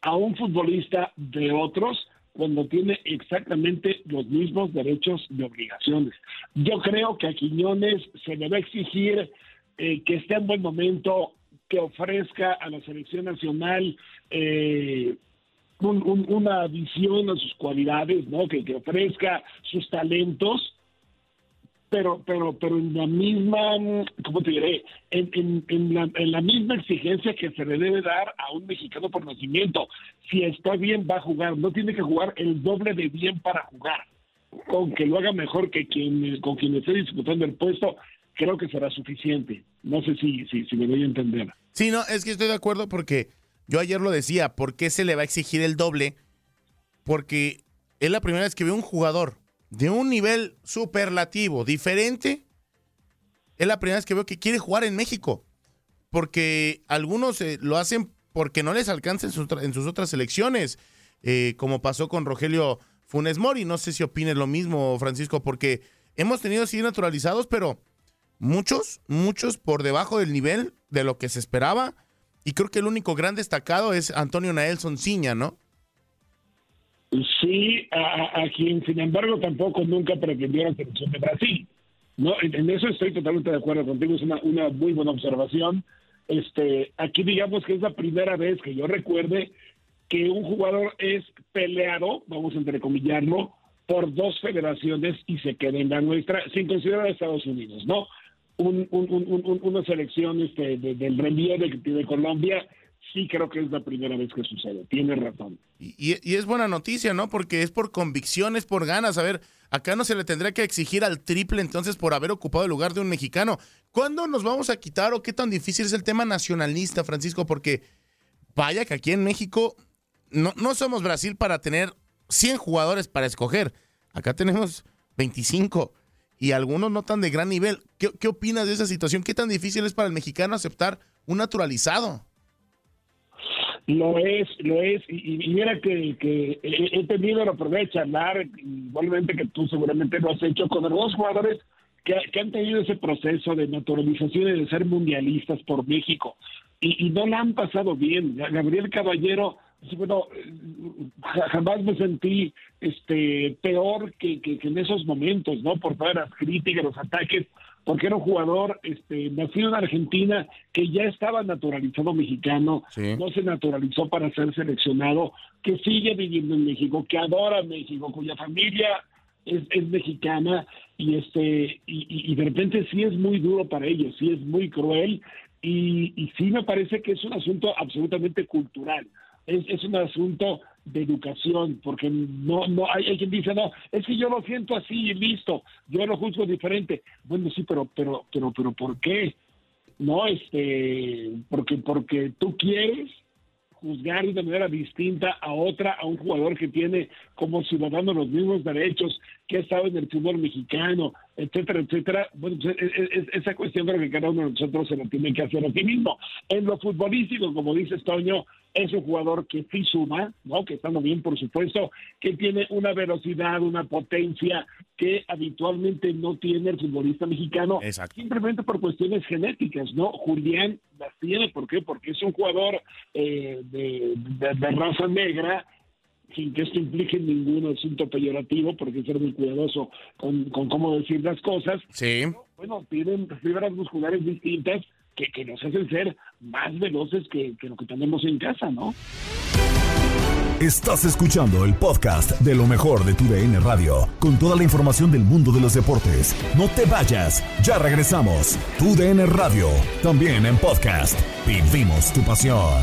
[0.00, 6.14] a un futbolista de otros cuando tiene exactamente los mismos derechos y obligaciones.
[6.54, 9.28] Yo creo que a Quiñones se le va a exigir
[9.78, 11.32] eh, que esté en buen momento,
[11.68, 13.96] que ofrezca a la selección nacional
[14.30, 15.16] eh,
[15.80, 18.48] una visión a sus cualidades, ¿no?
[18.48, 20.74] Que, ofrezca sus talentos,
[21.90, 23.76] pero, pero, pero en la misma,
[24.24, 24.84] ¿cómo te diré?
[25.10, 29.08] En, en, la, en la misma exigencia que se le debe dar a un mexicano
[29.08, 29.88] por nacimiento.
[30.28, 31.56] Si está bien, va a jugar.
[31.56, 34.00] No tiene que jugar el doble de bien para jugar.
[34.66, 37.96] Con que lo haga mejor que quien, con quien esté disputando el puesto,
[38.38, 39.64] creo que será suficiente.
[39.82, 41.52] No sé si, si, me voy a entender.
[41.72, 43.30] Sí, no, es que estoy de acuerdo porque
[43.66, 46.14] yo ayer lo decía, ¿por qué se le va a exigir el doble?
[47.04, 47.64] Porque
[48.00, 49.34] es la primera vez que veo un jugador
[49.70, 52.46] de un nivel superlativo, diferente.
[53.56, 55.44] Es la primera vez que veo que quiere jugar en México.
[56.08, 60.78] Porque algunos eh, lo hacen porque no les alcanza en, sus, otras selecciones.
[61.22, 63.64] Eh, como pasó con Rogelio Funes Mori.
[63.64, 65.82] No sé si opines lo mismo, Francisco, porque
[66.14, 67.80] hemos tenido así naturalizados, pero
[68.38, 71.94] muchos, muchos por debajo del nivel de lo que se esperaba.
[72.44, 75.58] Y creo que el único gran destacado es Antonio Naelson Ciña, ¿no?
[77.40, 81.68] Sí, a, quien sin embargo tampoco nunca pretendió la selección de Brasil.
[82.16, 85.84] No, en, eso estoy totalmente de acuerdo contigo, es una, una muy buena observación.
[86.26, 89.52] Este, aquí digamos que es la primera vez que yo recuerde
[90.08, 93.52] que un jugador es peleado, vamos a entrecomillarlo,
[93.86, 98.06] por dos federaciones y se queda en la nuestra, sin considerar a Estados Unidos, ¿no?
[98.58, 98.88] Un,
[99.62, 102.66] una selección este, del relieve de, Colombia
[103.12, 104.84] sí creo que es la primera vez que sucede.
[104.90, 105.58] Tiene razón.
[105.78, 107.28] Y, y, es buena noticia, ¿no?
[107.28, 109.16] Porque es por convicciones, por ganas.
[109.16, 109.40] A ver,
[109.70, 112.94] acá no se le tendría que exigir al triple entonces por haber ocupado el lugar
[112.94, 113.58] de un mexicano.
[113.92, 117.46] ¿Cuándo nos vamos a quitar o qué tan difícil es el tema nacionalista, Francisco?
[117.46, 117.82] Porque
[118.54, 119.76] vaya que aquí en México
[120.30, 121.94] no, no somos Brasil para tener
[122.28, 123.72] 100 jugadores para escoger.
[124.12, 124.84] Acá tenemos
[125.16, 125.92] 25
[126.38, 127.78] y algunos no tan de gran nivel.
[127.98, 129.22] ¿Qué, ¿Qué, opinas de esa situación?
[129.22, 132.22] ¿Qué tan difícil es para el mexicano aceptar un naturalizado?
[133.88, 135.02] Lo es, lo es.
[135.08, 140.42] Y, mira que, he tenido la oportunidad de charlar, igualmente que tú seguramente lo has
[140.42, 141.58] hecho, con algunos jugadores
[142.04, 146.36] que, que han tenido ese proceso de naturalización y de ser mundialistas por México.
[146.80, 148.36] Y, y no la han pasado bien.
[148.36, 149.56] Gabriel Caballero
[149.96, 150.24] bueno,
[151.22, 155.76] jamás me sentí este peor que, que, en esos momentos, ¿no?
[155.76, 157.46] Por todas las críticas, los ataques,
[157.84, 162.82] porque era un jugador este, nacido en Argentina que ya estaba naturalizado mexicano,
[163.18, 168.36] no se naturalizó para ser seleccionado, que sigue viviendo en México, que adora México, cuya
[168.36, 168.88] familia
[169.46, 174.14] es, es mexicana y este y, y, de repente sí es muy duro para ellos,
[174.18, 175.22] sí es muy cruel
[175.62, 179.06] y, y sí me parece que es un asunto absolutamente cultural
[179.48, 184.16] es, es un asunto de educación, porque no, no hay, quien dice, no, es que
[184.16, 187.02] yo lo siento así y listo, yo lo juzgo diferente.
[187.24, 189.34] Bueno, sí, pero, pero, pero, pero, ¿por qué?
[189.98, 193.10] No, este, porque, porque tú quieres
[193.80, 198.64] juzgar de manera distinta a otra, a un jugador que tiene como ciudadano los mismos
[198.64, 202.28] derechos, que ha estado en el fútbol mexicano, etcétera, etcétera.
[202.34, 202.76] Bueno, pues,
[203.32, 205.84] esa cuestión creo que cada uno de nosotros se lo tiene que hacer a sí
[205.84, 206.18] mismo.
[206.48, 208.44] En lo futbolístico, como dice Toño,
[208.78, 210.64] es un jugador que sí suma, ¿no?
[210.64, 216.70] Que estando bien, por supuesto, que tiene una velocidad, una potencia que habitualmente no tiene
[216.70, 217.80] el futbolista mexicano,
[218.14, 220.12] simplemente por cuestiones genéticas, ¿no?
[220.12, 221.82] Julián las tiene, ¿por qué?
[221.82, 222.80] Porque es un jugador
[223.14, 225.66] eh, de, raza negra,
[226.36, 231.24] sin que esto implique ningún asunto peyorativo, porque ser muy cuidadoso con, con cómo decir
[231.24, 231.80] las cosas.
[231.90, 232.24] Sí.
[232.56, 234.84] Bueno, tienen fibras musculares distintas
[235.26, 238.94] que, nos hacen ser más veloces que, lo que tenemos en casa, ¿no?
[240.60, 245.12] Estás escuchando el podcast de lo mejor de tu DN Radio, con toda la información
[245.12, 246.34] del mundo de los deportes.
[246.56, 248.58] No te vayas, ya regresamos.
[248.78, 249.68] Tu DN Radio,
[250.02, 251.18] también en podcast.
[251.46, 252.82] Vivimos tu pasión.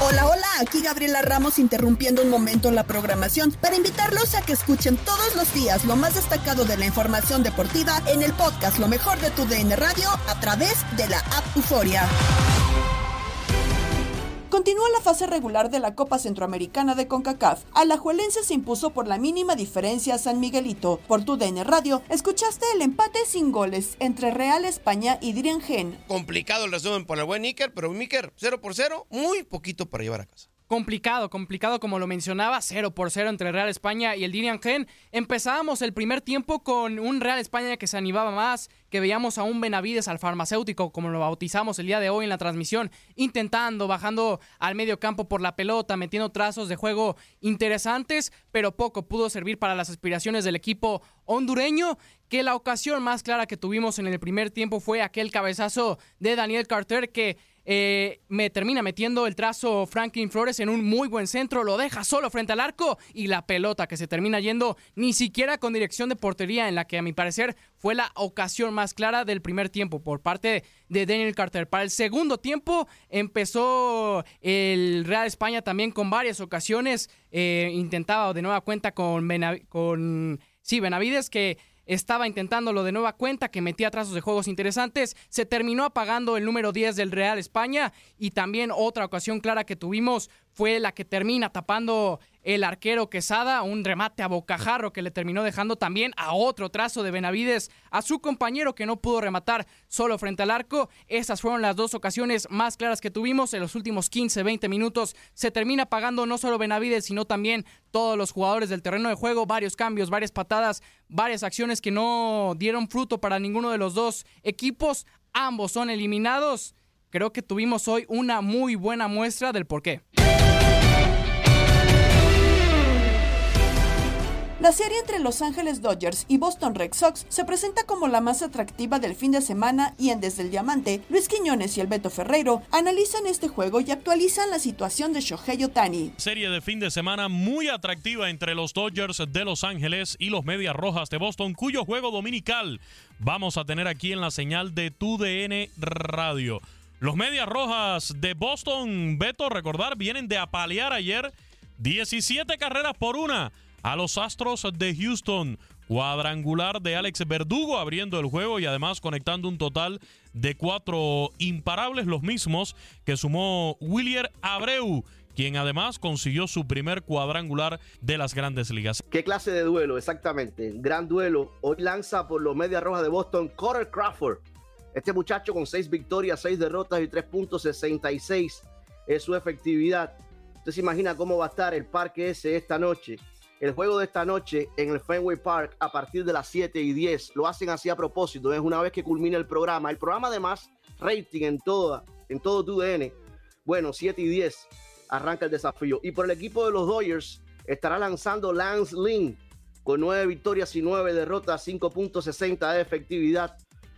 [0.00, 4.96] Hola, hola, aquí Gabriela Ramos interrumpiendo un momento la programación para invitarlos a que escuchen
[4.96, 9.18] todos los días lo más destacado de la información deportiva en el podcast Lo mejor
[9.20, 12.08] de tu DN Radio a través de la app Euforia.
[14.52, 17.64] Continúa la fase regular de la Copa Centroamericana de CONCACAF.
[17.72, 21.00] Alajuelense se impuso por la mínima diferencia a San Miguelito.
[21.08, 25.98] Por tu DN Radio, escuchaste el empate sin goles entre Real España y Dirian Gen.
[26.06, 30.04] Complicado el resumen por el buen Iker, pero Iker, 0 por 0, muy poquito para
[30.04, 30.51] llevar a casa.
[30.72, 34.88] Complicado, complicado como lo mencionaba, 0 por 0 entre Real España y el Dirian Gen.
[35.10, 39.42] Empezábamos el primer tiempo con un Real España que se animaba más, que veíamos a
[39.42, 43.86] un Benavides al farmacéutico, como lo bautizamos el día de hoy en la transmisión, intentando,
[43.86, 49.28] bajando al medio campo por la pelota, metiendo trazos de juego interesantes, pero poco pudo
[49.28, 51.98] servir para las aspiraciones del equipo hondureño,
[52.30, 56.34] que la ocasión más clara que tuvimos en el primer tiempo fue aquel cabezazo de
[56.34, 61.26] Daniel Carter que eh, me termina metiendo el trazo Franklin Flores en un muy buen
[61.26, 65.12] centro, lo deja solo frente al arco y la pelota que se termina yendo ni
[65.12, 68.94] siquiera con dirección de portería en la que a mi parecer fue la ocasión más
[68.94, 71.68] clara del primer tiempo por parte de Daniel Carter.
[71.68, 78.42] Para el segundo tiempo empezó el Real España también con varias ocasiones, eh, intentaba de
[78.42, 79.28] nueva cuenta con,
[79.68, 85.16] con sí, Benavides que estaba intentándolo de nueva cuenta, que metía trazos de juegos interesantes,
[85.28, 89.76] se terminó apagando el número 10 del Real España y también otra ocasión clara que
[89.76, 95.10] tuvimos fue la que termina tapando el arquero Quesada, un remate a bocajarro que le
[95.10, 99.66] terminó dejando también a otro trazo de Benavides a su compañero que no pudo rematar
[99.86, 100.88] solo frente al arco.
[101.06, 105.14] Esas fueron las dos ocasiones más claras que tuvimos en los últimos 15, 20 minutos.
[105.34, 109.46] Se termina pagando no solo Benavides, sino también todos los jugadores del terreno de juego,
[109.46, 114.26] varios cambios, varias patadas, varias acciones que no dieron fruto para ninguno de los dos
[114.42, 115.06] equipos.
[115.32, 116.74] Ambos son eliminados.
[117.10, 119.82] Creo que tuvimos hoy una muy buena muestra del por
[124.62, 128.42] La serie entre Los Ángeles Dodgers y Boston Red Sox se presenta como la más
[128.42, 132.10] atractiva del fin de semana y en Desde el Diamante, Luis Quiñones y el Beto
[132.10, 136.12] Ferreiro analizan este juego y actualizan la situación de Shohei Otani.
[136.16, 140.44] Serie de fin de semana muy atractiva entre los Dodgers de Los Ángeles y los
[140.44, 142.80] Medias Rojas de Boston, cuyo juego dominical
[143.18, 146.60] vamos a tener aquí en la señal de TUDN Radio.
[147.00, 151.32] Los Medias Rojas de Boston, Beto, recordar, vienen de apalear ayer
[151.78, 153.50] 17 carreras por una
[153.82, 155.58] a los Astros de Houston.
[155.88, 160.00] Cuadrangular de Alex Verdugo abriendo el juego y además conectando un total
[160.32, 167.80] de cuatro imparables, los mismos que sumó William Abreu quien además consiguió su primer cuadrangular
[168.02, 169.02] de las grandes ligas.
[169.10, 169.96] ¿Qué clase de duelo?
[169.96, 171.52] Exactamente, gran duelo.
[171.62, 174.38] Hoy lanza por los Medias Rojas de Boston Corey Crawford.
[174.94, 178.62] Este muchacho con seis victorias, seis derrotas y 3.66
[179.06, 180.12] es su efectividad.
[180.58, 183.18] Usted se imagina cómo va a estar el parque ese esta noche
[183.62, 186.92] el juego de esta noche en el Fenway Park a partir de las 7 y
[186.92, 187.36] 10.
[187.36, 189.88] Lo hacen así a propósito, es una vez que culmina el programa.
[189.88, 193.12] El programa además, rating en, toda, en todo tu DN.
[193.64, 194.66] Bueno, 7 y 10
[195.10, 196.00] arranca el desafío.
[196.02, 199.38] Y por el equipo de los Dodgers estará lanzando Lance Lynn
[199.84, 203.56] con 9 victorias y 9 derrotas, 5.60 de efectividad.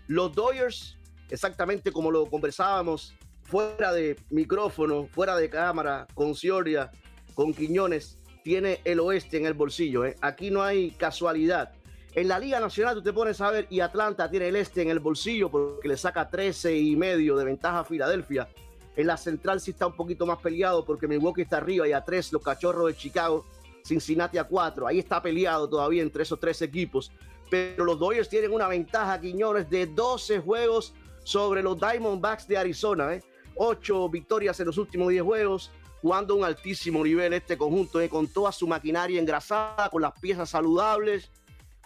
[0.08, 0.98] Los Dodgers,
[1.30, 6.90] exactamente como lo conversábamos, fuera de micrófono, fuera de cámara, con Cioria,
[7.32, 10.04] con Quiñones, tiene el oeste en el bolsillo.
[10.04, 10.16] ¿eh?
[10.20, 11.72] Aquí no hay casualidad.
[12.14, 14.90] En la Liga Nacional tú te pones a ver y Atlanta tiene el este en
[14.90, 18.46] el bolsillo porque le saca 13 y medio de ventaja a Filadelfia.
[18.94, 22.04] En la central sí está un poquito más peleado porque Milwaukee está arriba y a
[22.04, 23.46] 3 los cachorros de Chicago,
[23.82, 24.86] Cincinnati a 4.
[24.86, 27.10] Ahí está peleado todavía entre esos tres equipos.
[27.50, 33.14] Pero los Dodgers tienen una ventaja, Quiñones, de 12 juegos sobre los Diamondbacks de Arizona.
[33.14, 33.22] ¿eh?
[33.56, 35.70] 8 victorias en los últimos 10 juegos,
[36.04, 40.12] jugando a un altísimo nivel este conjunto, eh, con toda su maquinaria engrasada, con las
[40.20, 41.30] piezas saludables,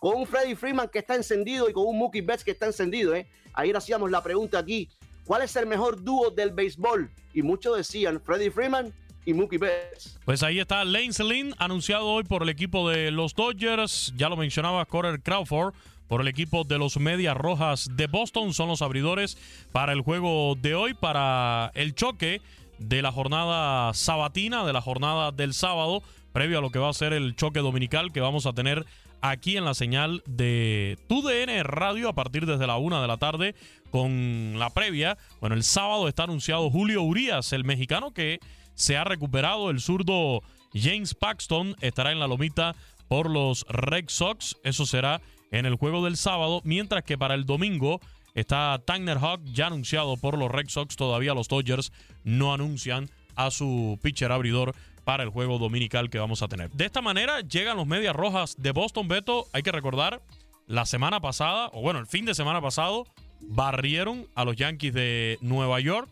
[0.00, 3.14] con un Freddy Freeman que está encendido y con un Mookie Betts que está encendido.
[3.14, 3.28] Eh.
[3.52, 4.88] Ayer hacíamos la pregunta aquí,
[5.24, 7.08] ¿cuál es el mejor dúo del béisbol?
[7.32, 8.92] Y muchos decían Freddy Freeman
[9.24, 10.18] y Mookie Betts.
[10.24, 14.36] Pues ahí está Lane Lynn, anunciado hoy por el equipo de los Dodgers, ya lo
[14.36, 15.74] mencionaba Corey Crawford,
[16.08, 18.52] por el equipo de los Medias Rojas de Boston.
[18.52, 19.38] Son los abridores
[19.70, 22.40] para el juego de hoy, para el choque
[22.78, 26.94] de la jornada sabatina, de la jornada del sábado, previo a lo que va a
[26.94, 28.86] ser el choque dominical que vamos a tener
[29.20, 33.54] aquí en la señal de TUDN Radio a partir desde la una de la tarde
[33.90, 35.18] con la previa.
[35.40, 38.38] Bueno, el sábado está anunciado Julio Urias, el mexicano que
[38.74, 39.70] se ha recuperado.
[39.70, 40.42] El zurdo
[40.74, 42.74] James Paxton estará en la lomita
[43.08, 44.56] por los Red Sox.
[44.62, 48.00] Eso será en el juego del sábado, mientras que para el domingo
[48.38, 50.94] Está Tanner Hawk ya anunciado por los Red Sox.
[50.94, 56.40] Todavía los Dodgers no anuncian a su pitcher abridor para el juego dominical que vamos
[56.42, 56.70] a tener.
[56.70, 59.48] De esta manera llegan los Medias Rojas de Boston Beto.
[59.52, 60.22] Hay que recordar,
[60.68, 63.08] la semana pasada, o bueno, el fin de semana pasado,
[63.40, 66.08] barrieron a los Yankees de Nueva York.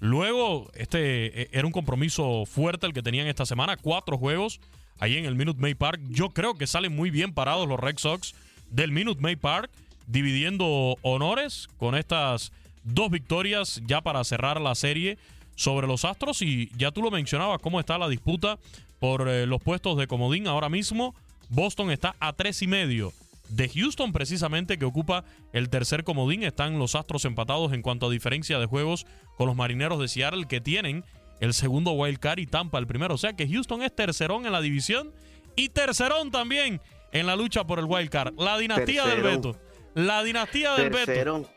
[0.00, 4.58] Luego, este e, era un compromiso fuerte el que tenían esta semana, cuatro juegos
[4.98, 6.00] ahí en el Minute Maid Park.
[6.08, 8.34] Yo creo que salen muy bien parados los Red Sox
[8.68, 9.70] del Minute Maid Park
[10.08, 15.18] dividiendo honores con estas dos victorias ya para cerrar la serie
[15.54, 18.58] sobre los Astros y ya tú lo mencionabas cómo está la disputa
[18.98, 21.14] por eh, los puestos de comodín ahora mismo.
[21.50, 23.12] Boston está a tres y medio
[23.48, 26.42] de Houston precisamente que ocupa el tercer comodín.
[26.42, 30.46] Están los Astros empatados en cuanto a diferencia de juegos con los Marineros de Seattle
[30.46, 31.04] que tienen
[31.40, 33.14] el segundo wild card y Tampa el primero.
[33.14, 35.12] O sea que Houston es tercerón en la división
[35.56, 36.80] y tercerón también
[37.12, 38.34] en la lucha por el wild card.
[38.38, 39.56] La dinastía del Beto.
[39.94, 41.42] La dinastía del tercerón.
[41.42, 41.54] Beto.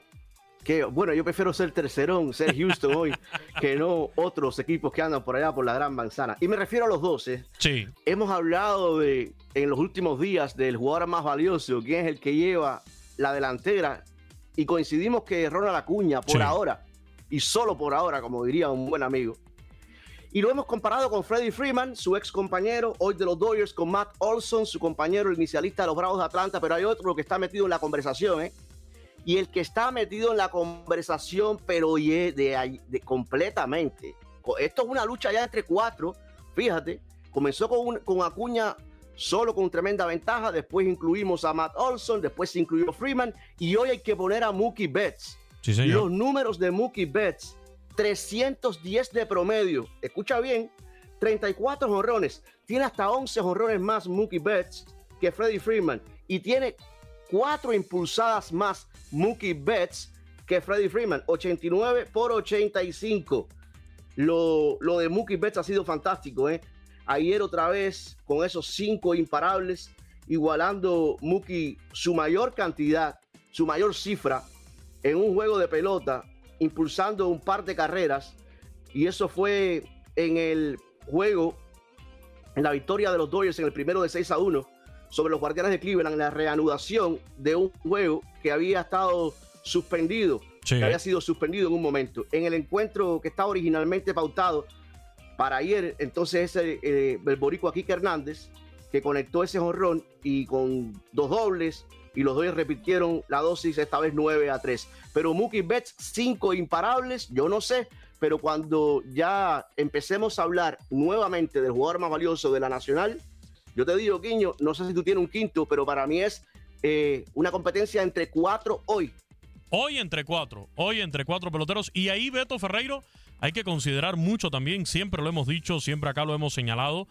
[0.64, 3.14] Que, bueno, yo prefiero ser tercerón, ser Houston hoy,
[3.60, 6.38] que no otros equipos que andan por allá por la Gran Manzana.
[6.40, 7.46] Y me refiero a los 12.
[7.58, 7.88] Sí.
[8.06, 12.36] Hemos hablado de, en los últimos días del jugador más valioso, quién es el que
[12.36, 12.84] lleva
[13.18, 14.04] la delantera.
[14.56, 16.84] Y coincidimos que Ronald Acuña, por ahora,
[17.30, 19.38] y solo por ahora, como diría un buen amigo.
[20.34, 23.92] Y lo hemos comparado con Freddie Freeman, su ex compañero, hoy de los Dodgers, con
[23.92, 27.22] Matt Olson, su compañero, el inicialista de los Bravos de Atlanta, pero hay otro que
[27.22, 28.54] está metido en la conversación, ¿eh?
[29.26, 34.16] Y el que está metido en la conversación, pero de, de completamente.
[34.60, 36.16] Esto es una lucha ya entre cuatro,
[36.56, 37.00] Fíjate,
[37.32, 38.76] comenzó con, un- con Acuña
[39.16, 43.90] solo con tremenda ventaja, después incluimos a Matt Olson, después se incluyó Freeman y hoy
[43.92, 45.38] hay que poner a Mookie Betts.
[45.62, 46.02] Sí, señor.
[46.04, 47.56] Los números de Mookie Betts,
[47.96, 49.88] 310 de promedio.
[50.02, 50.72] Escucha bien,
[51.20, 52.44] 34 jonrones.
[52.66, 54.86] Tiene hasta 11 jonrones más Mookie Betts
[55.20, 56.02] que Freddie Freeman.
[56.28, 56.76] Y tiene
[57.30, 60.12] cuatro impulsadas más Mookie Betts
[60.48, 61.24] que Freddie Freeman.
[61.28, 63.48] 89 por 85.
[64.16, 66.50] Lo, lo de Mookie Betts ha sido fantástico.
[66.50, 66.62] ¿eh?
[67.06, 69.92] Ayer otra vez con esos cinco imparables,
[70.28, 73.20] igualando Mookie su mayor cantidad,
[73.52, 74.44] su mayor cifra
[75.04, 76.24] en un juego de pelota,
[76.62, 78.36] impulsando un par de carreras.
[78.94, 79.84] Y eso fue
[80.16, 81.58] en el juego,
[82.56, 84.68] en la victoria de los Dodgers en el primero de 6 a 1
[85.10, 89.34] sobre los Guardianes de Cleveland, en la reanudación de un juego que había estado
[89.64, 90.78] suspendido, Sí.
[90.78, 92.26] que había sido suspendido en un momento.
[92.32, 94.68] En el encuentro que estaba originalmente pautado
[95.38, 98.50] para ayer, entonces ese, eh, el boricua Kike Hernández,
[98.92, 101.86] que conectó ese jonrón y con dos dobles,
[102.16, 104.88] y los dos repitieron la dosis, esta vez 9 a 3.
[105.14, 107.88] Pero Mookie Betts, cinco imparables, yo no sé,
[108.20, 113.20] pero cuando ya empecemos a hablar nuevamente del jugador más valioso de la Nacional,
[113.76, 116.44] yo te digo, Quiño, no sé si tú tienes un quinto, pero para mí es
[116.84, 119.14] eh, una competencia entre cuatro hoy.
[119.70, 121.90] Hoy entre cuatro, hoy entre cuatro peloteros.
[121.94, 123.04] Y ahí, Beto Ferreiro,
[123.40, 127.08] hay que considerar mucho también, siempre lo hemos dicho, siempre acá lo hemos señalado.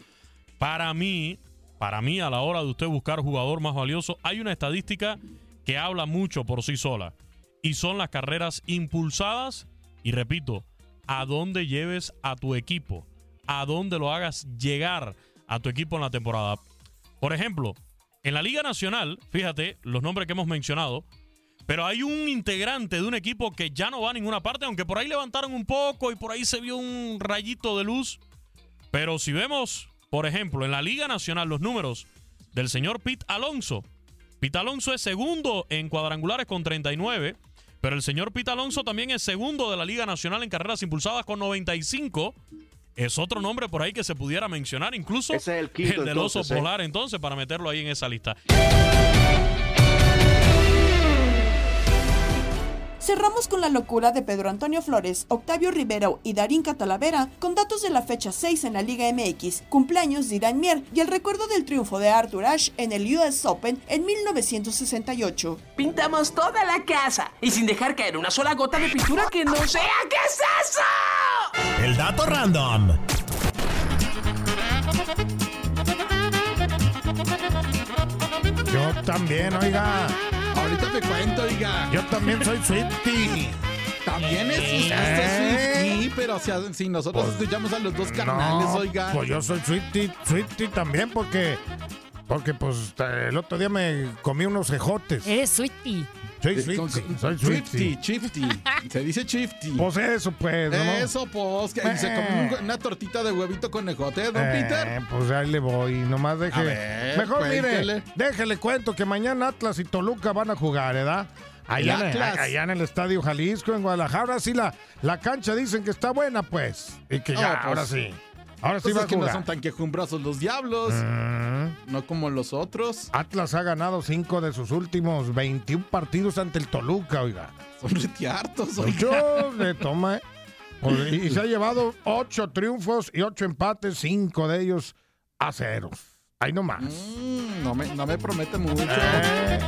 [0.59, 1.38] Para mí,
[1.81, 5.18] para mí, a la hora de usted buscar jugador más valioso, hay una estadística
[5.64, 7.14] que habla mucho por sí sola.
[7.62, 9.66] Y son las carreras impulsadas.
[10.03, 10.62] Y repito,
[11.07, 13.07] a dónde lleves a tu equipo,
[13.47, 15.16] a dónde lo hagas llegar
[15.47, 16.57] a tu equipo en la temporada.
[17.18, 17.72] Por ejemplo,
[18.24, 21.07] en la Liga Nacional, fíjate los nombres que hemos mencionado,
[21.64, 24.85] pero hay un integrante de un equipo que ya no va a ninguna parte, aunque
[24.85, 28.20] por ahí levantaron un poco y por ahí se vio un rayito de luz.
[28.91, 32.06] Pero si vemos, por ejemplo, en la Liga Nacional los números
[32.52, 33.84] del señor Pete Alonso.
[34.40, 37.36] Pete Alonso es segundo en cuadrangulares con 39,
[37.80, 41.24] pero el señor Pete Alonso también es segundo de la Liga Nacional en carreras impulsadas
[41.24, 42.34] con 95.
[42.96, 46.18] Es otro nombre por ahí que se pudiera mencionar, incluso Ese es el quinto, del
[46.18, 46.56] oso ¿eh?
[46.56, 48.36] polar, entonces, para meterlo ahí en esa lista.
[53.01, 57.80] Cerramos con la locura de Pedro Antonio Flores, Octavio Rivero y Darín Catalavera con datos
[57.80, 61.46] de la fecha 6 en la Liga MX, cumpleaños de Irán Mier y el recuerdo
[61.46, 65.59] del triunfo de Arthur Ashe en el US Open en 1968.
[65.76, 69.57] Pintamos toda la casa y sin dejar caer una sola gota de pintura que no
[69.66, 69.82] sea.
[70.11, 70.38] ¿Qué es
[70.68, 71.82] eso?
[71.82, 72.98] El dato random.
[78.70, 80.07] Yo también, oiga.
[80.61, 81.90] Ahorita me cuento, oiga.
[81.92, 83.50] Yo también soy Swifty.
[84.04, 84.78] También es ¿Eh?
[84.80, 89.11] usted Swifty, pero si, si nosotros escuchamos a los dos carnales, No, oiga.
[89.12, 91.58] Pues yo soy Swifty, Swifty también porque,
[92.26, 95.26] porque pues el otro día me comí unos ejotes.
[95.26, 96.06] Eres Sweetie.
[96.43, 98.01] Soy Eh, Swifty, con- soy Swifty, Swifty.
[98.01, 98.49] Chifty.
[98.91, 99.70] Se dice Chifty.
[99.72, 100.76] Pues eso, pues, ¿no?
[100.76, 101.74] Eso, pues.
[101.74, 105.03] que- se un- una tortita de huevito con ejote, don Eh, Peter.
[105.11, 106.62] Pues ahí le voy, nomás deje.
[106.62, 107.78] Ver, Mejor cuéntele.
[107.97, 111.26] mire, déjele cuento que mañana Atlas y Toluca van a jugar, ¿verdad?
[111.68, 112.38] Allá, El en el, Atlas.
[112.38, 116.43] allá en el Estadio Jalisco, en Guadalajara, sí la, la cancha dicen que está buena,
[116.43, 116.99] pues.
[117.09, 118.12] Y que ya, pues, ahora sí.
[118.62, 120.92] Ahora sí va es a que no son tan quejumbrosos los diablos.
[120.92, 121.92] Mm.
[121.92, 123.08] No como los otros.
[123.12, 127.50] Atlas ha ganado cinco de sus últimos 21 partidos ante el Toluca, oiga.
[127.80, 130.22] Son retiartos, yo le toma, ¿eh?
[130.80, 134.94] Pues, y, y se ha llevado ocho triunfos y ocho empates, cinco de ellos
[135.38, 136.18] a ceros.
[136.38, 136.82] Ahí nomás.
[136.82, 138.82] Mm, no, me, no me promete mucho.
[138.88, 139.58] Eh.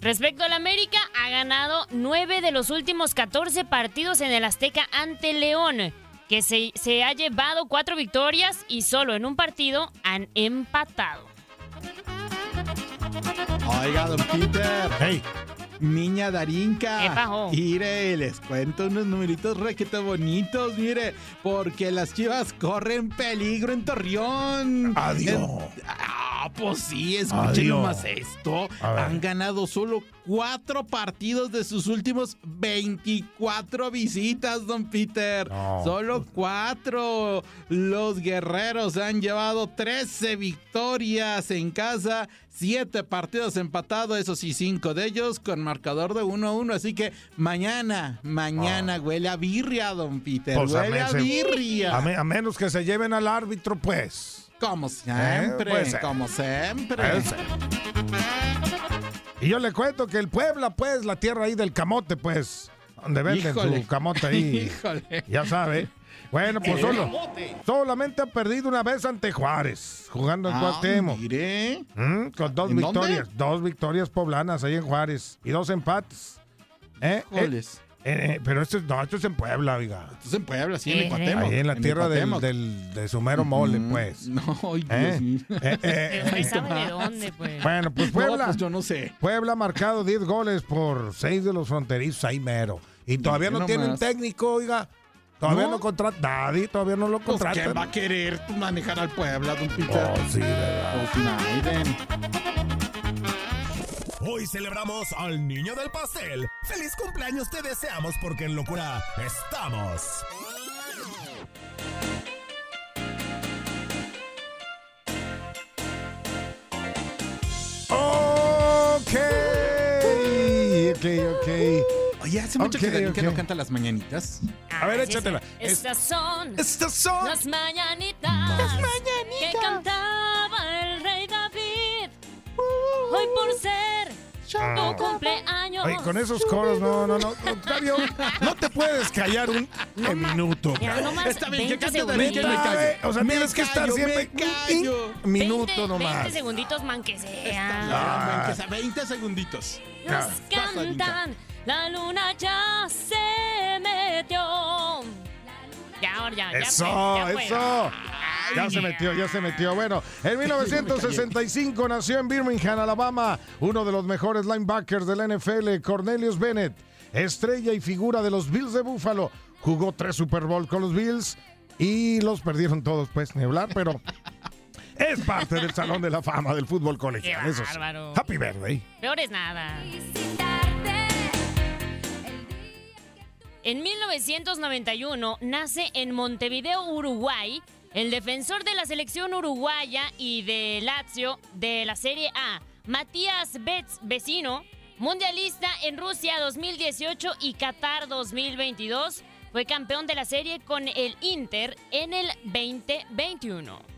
[0.00, 5.32] Respecto al América, ha ganado 9 de los últimos 14 partidos en el Azteca ante
[5.32, 5.92] León,
[6.28, 11.24] que se, se ha llevado cuatro victorias y solo en un partido han empatado.
[13.82, 14.90] Oiga, don Peter.
[14.98, 15.22] Hey.
[15.78, 17.50] Niña Darinka.
[17.52, 24.92] Mire, les cuento unos numeritos requete bonitos, mire, porque las chivas corren peligro en Torreón.
[24.96, 25.34] Adiós.
[25.42, 26.25] En- Ah,
[26.58, 28.68] pues sí, escuchen nomás esto.
[28.80, 35.48] Han ganado solo cuatro partidos de sus últimos 24 visitas, don Peter.
[35.48, 35.82] No.
[35.84, 37.42] Solo cuatro.
[37.68, 42.28] Los guerreros han llevado 13 victorias en casa.
[42.48, 46.72] Siete partidos empatados, eso sí, cinco de ellos con marcador de 1-1.
[46.74, 50.56] Así que mañana, mañana huele a birria, don Peter.
[50.56, 50.60] Ah.
[50.62, 51.96] Pues huele a, birria.
[51.96, 54.45] A, me- a menos que se lleven al árbitro, pues.
[54.60, 57.22] Como siempre, como siempre.
[59.40, 62.70] Y yo le cuento que el Puebla, pues, la tierra ahí del camote, pues,
[63.02, 63.82] donde venden Híjole.
[63.82, 64.70] su camote ahí.
[64.78, 65.24] Híjole.
[65.28, 65.88] Ya sabe.
[66.32, 67.10] Bueno, pues ¡Qué solo,
[67.64, 71.18] solamente ha perdido una vez ante Juárez, jugando en Ah, Cuauhtémoc.
[71.18, 71.84] mire.
[71.94, 76.40] Mm, con dos victorias, dos victorias poblanas ahí en Juárez y dos empates.
[77.00, 77.22] ¿Eh?
[77.30, 77.80] Joles.
[78.08, 80.06] Eh, eh, pero esto es, no, esto es en Puebla, oiga.
[80.12, 81.46] Esto es en Puebla, sí, en Icotemo.
[81.46, 84.28] Ahí en la tierra del, del- de su mero mole, pues.
[84.28, 84.42] No,
[84.72, 85.18] ay, Dios ¿Eh?
[85.20, 85.40] mío.
[85.50, 85.78] Eh,
[86.36, 87.62] eh, sabe de dónde, pues.
[87.64, 88.44] Bueno, pues No, Puebla.
[88.44, 89.12] pues yo no sé.
[89.18, 92.80] Puebla ha marcado 10 goles por 6 de los fronterizos ahí mero.
[93.06, 94.00] Y todavía no Mira tienen nomás.
[94.00, 94.88] técnico, oiga.
[95.40, 95.80] Todavía no, ¿No?
[95.80, 97.62] contrata nadie, todavía no lo Pues, contratan.
[97.64, 100.10] ¿Quién va a querer manejar al Puebla, don Peter?
[100.14, 101.10] Oh, sí, verdad.
[101.62, 102.75] Pues.
[104.28, 106.48] Hoy celebramos al niño del pastel.
[106.64, 110.02] ¡Feliz cumpleaños te deseamos porque en locura estamos!
[117.88, 119.14] Ok.
[120.90, 121.04] Ok,
[121.36, 122.22] ok.
[122.22, 123.18] Oye, hace mucho que ok.
[123.18, 124.40] no canta las mañanitas.
[124.70, 125.08] A ver, es.
[125.08, 125.40] échatela.
[125.60, 128.50] Estas son, Estas son las mañanitas,
[129.38, 132.10] que cantaba el rey David.
[133.12, 133.85] Hoy por ser
[134.76, 135.84] tu cumpleaños.
[135.84, 137.28] Oye, con esos coros, no, no, no.
[137.28, 137.96] Octavio,
[138.40, 140.74] no te puedes callar un un minuto.
[140.80, 143.08] Ya nomás Está bien, que 20 cante que me callo.
[143.08, 145.12] O sea, Me tienes que estar callo, siempre callo.
[145.24, 146.14] un minuto 20, nomás.
[146.24, 147.80] 20 segunditos, man, que sea.
[147.92, 149.80] Ah, que sea 20 segunditos.
[150.06, 150.64] Nos Ya.
[150.74, 151.34] cantan,
[151.64, 155.02] la luna ya se metió.
[156.00, 157.44] Ya, ahora ya, ya Eso, fue, ya fue.
[157.46, 157.90] eso.
[158.54, 159.74] Ya se metió, ya se metió.
[159.74, 166.38] Bueno, en 1965 nació en Birmingham, Alabama, uno de los mejores linebackers del NFL, Cornelius
[166.38, 166.74] Bennett,
[167.12, 169.30] estrella y figura de los Bills de Buffalo.
[169.60, 171.36] Jugó tres Super Bowl con los Bills
[171.78, 174.00] y los perdieron todos, pues, ni hablar, pero
[174.96, 177.46] es parte del Salón de la Fama del fútbol colegial.
[177.46, 177.78] Eso sí.
[178.14, 178.82] Happy birthday.
[179.00, 179.82] Peor es nada.
[183.66, 187.60] En 1991 nace en Montevideo, Uruguay,
[187.96, 194.00] el defensor de la selección uruguaya y de Lazio de la Serie A, Matías Betz
[194.02, 194.64] Vecino,
[194.98, 201.74] mundialista en Rusia 2018 y Qatar 2022, fue campeón de la serie con el Inter
[201.90, 203.95] en el 2021.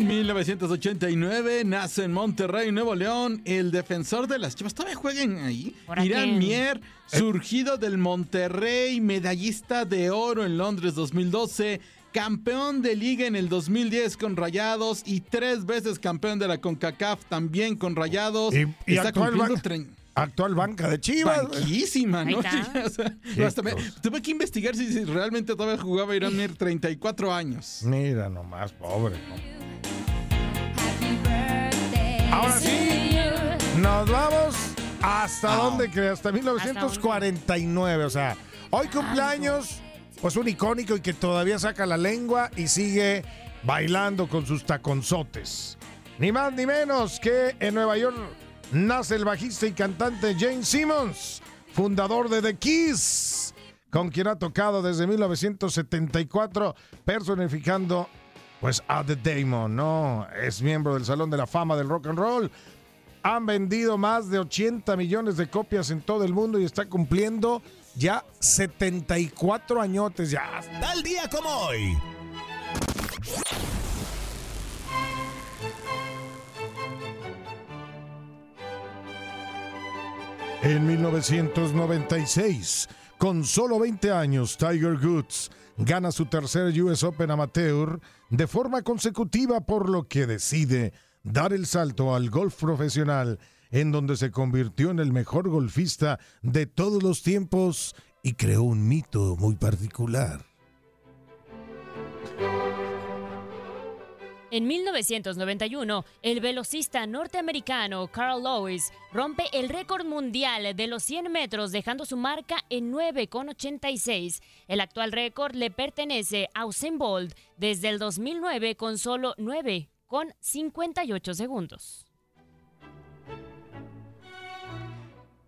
[0.00, 4.72] En 1989 nace en Monterrey, Nuevo León, el defensor de las Chivas.
[4.72, 5.76] ¿Todavía juegan ahí?
[5.86, 6.38] ¿Por Irán?
[6.38, 11.82] Mier, surgido del Monterrey, medallista de oro en Londres 2012,
[12.14, 17.26] campeón de liga en el 2010 con Rayados y tres veces campeón de la CONCACAF
[17.26, 18.54] también con Rayados.
[18.54, 19.54] Y, y Está actual, cumpliendo
[20.22, 21.48] actual banca de Chivas.
[21.48, 22.38] Banquísima, ¿no?
[22.40, 27.32] O sea, hasta me- tuve que investigar si, si realmente todavía jugaba Irán Mier 34
[27.32, 27.80] años.
[27.84, 29.16] Mira nomás, pobre.
[32.32, 33.16] Ahora sí,
[33.78, 34.54] nos vamos
[35.02, 38.36] hasta dónde crees, hasta 1949, o sea,
[38.70, 39.80] hoy cumpleaños,
[40.20, 43.24] pues un icónico y que todavía saca la lengua y sigue
[43.64, 45.76] bailando con sus taconzotes.
[46.18, 48.16] Ni más ni menos que en Nueva York
[48.72, 51.42] nace el bajista y cantante James Simmons,
[51.72, 53.54] fundador de The Kiss,
[53.90, 58.08] con quien ha tocado desde 1974, personificando
[58.60, 60.26] pues a The Damon, ¿no?
[60.42, 62.50] Es miembro del Salón de la Fama del Rock and Roll.
[63.22, 67.62] Han vendido más de 80 millones de copias en todo el mundo y está cumpliendo
[67.94, 70.60] ya 74 añotes ya.
[70.80, 71.98] Tal día como hoy.
[80.70, 87.98] En 1996, con solo 20 años, Tiger Woods gana su tercer US Open Amateur
[88.28, 90.92] de forma consecutiva, por lo que decide
[91.24, 93.40] dar el salto al golf profesional,
[93.72, 98.86] en donde se convirtió en el mejor golfista de todos los tiempos y creó un
[98.86, 100.46] mito muy particular.
[104.52, 111.70] En 1991, el velocista norteamericano Carl Lewis rompe el récord mundial de los 100 metros
[111.70, 114.42] dejando su marca en 9,86.
[114.66, 122.10] El actual récord le pertenece a Usain Bolt desde el 2009 con solo 9,58 segundos.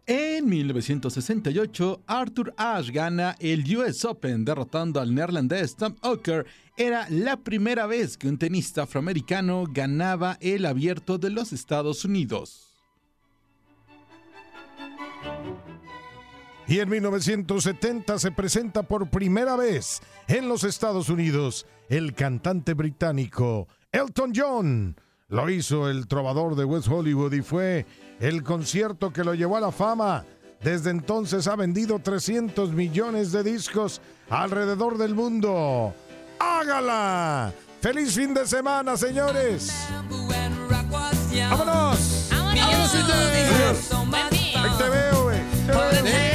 [0.07, 6.45] En 1968, Arthur Ashe gana el US Open derrotando al neerlandés Tom Ocker.
[6.77, 12.69] Era la primera vez que un tenista afroamericano ganaba el abierto de los Estados Unidos.
[16.67, 23.69] Y en 1970 se presenta por primera vez en los Estados Unidos el cantante británico
[23.91, 24.97] Elton John.
[25.29, 27.85] lo hizo el trovador de West Hollywood y fue
[28.21, 30.25] el concierto que lo llevó a la fama.
[30.63, 34.01] Desde entonces ha vendido 300 millones de discos
[34.31, 35.95] alrededor del mundo.
[36.43, 37.53] ¡Hágala!
[37.81, 39.73] ¡Feliz fin de semana, señores!
[41.51, 42.29] ¡Vámonos!
[42.31, 42.95] ¡Vámonos!
[44.55, 45.39] Ahí te veo, güey.
[45.67, 46.33] Te veo.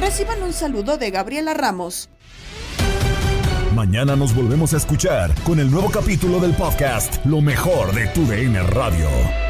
[0.00, 2.08] Reciban un saludo de Gabriela Ramos.
[3.80, 8.26] Mañana nos volvemos a escuchar con el nuevo capítulo del podcast Lo mejor de tu
[8.26, 9.49] DN Radio.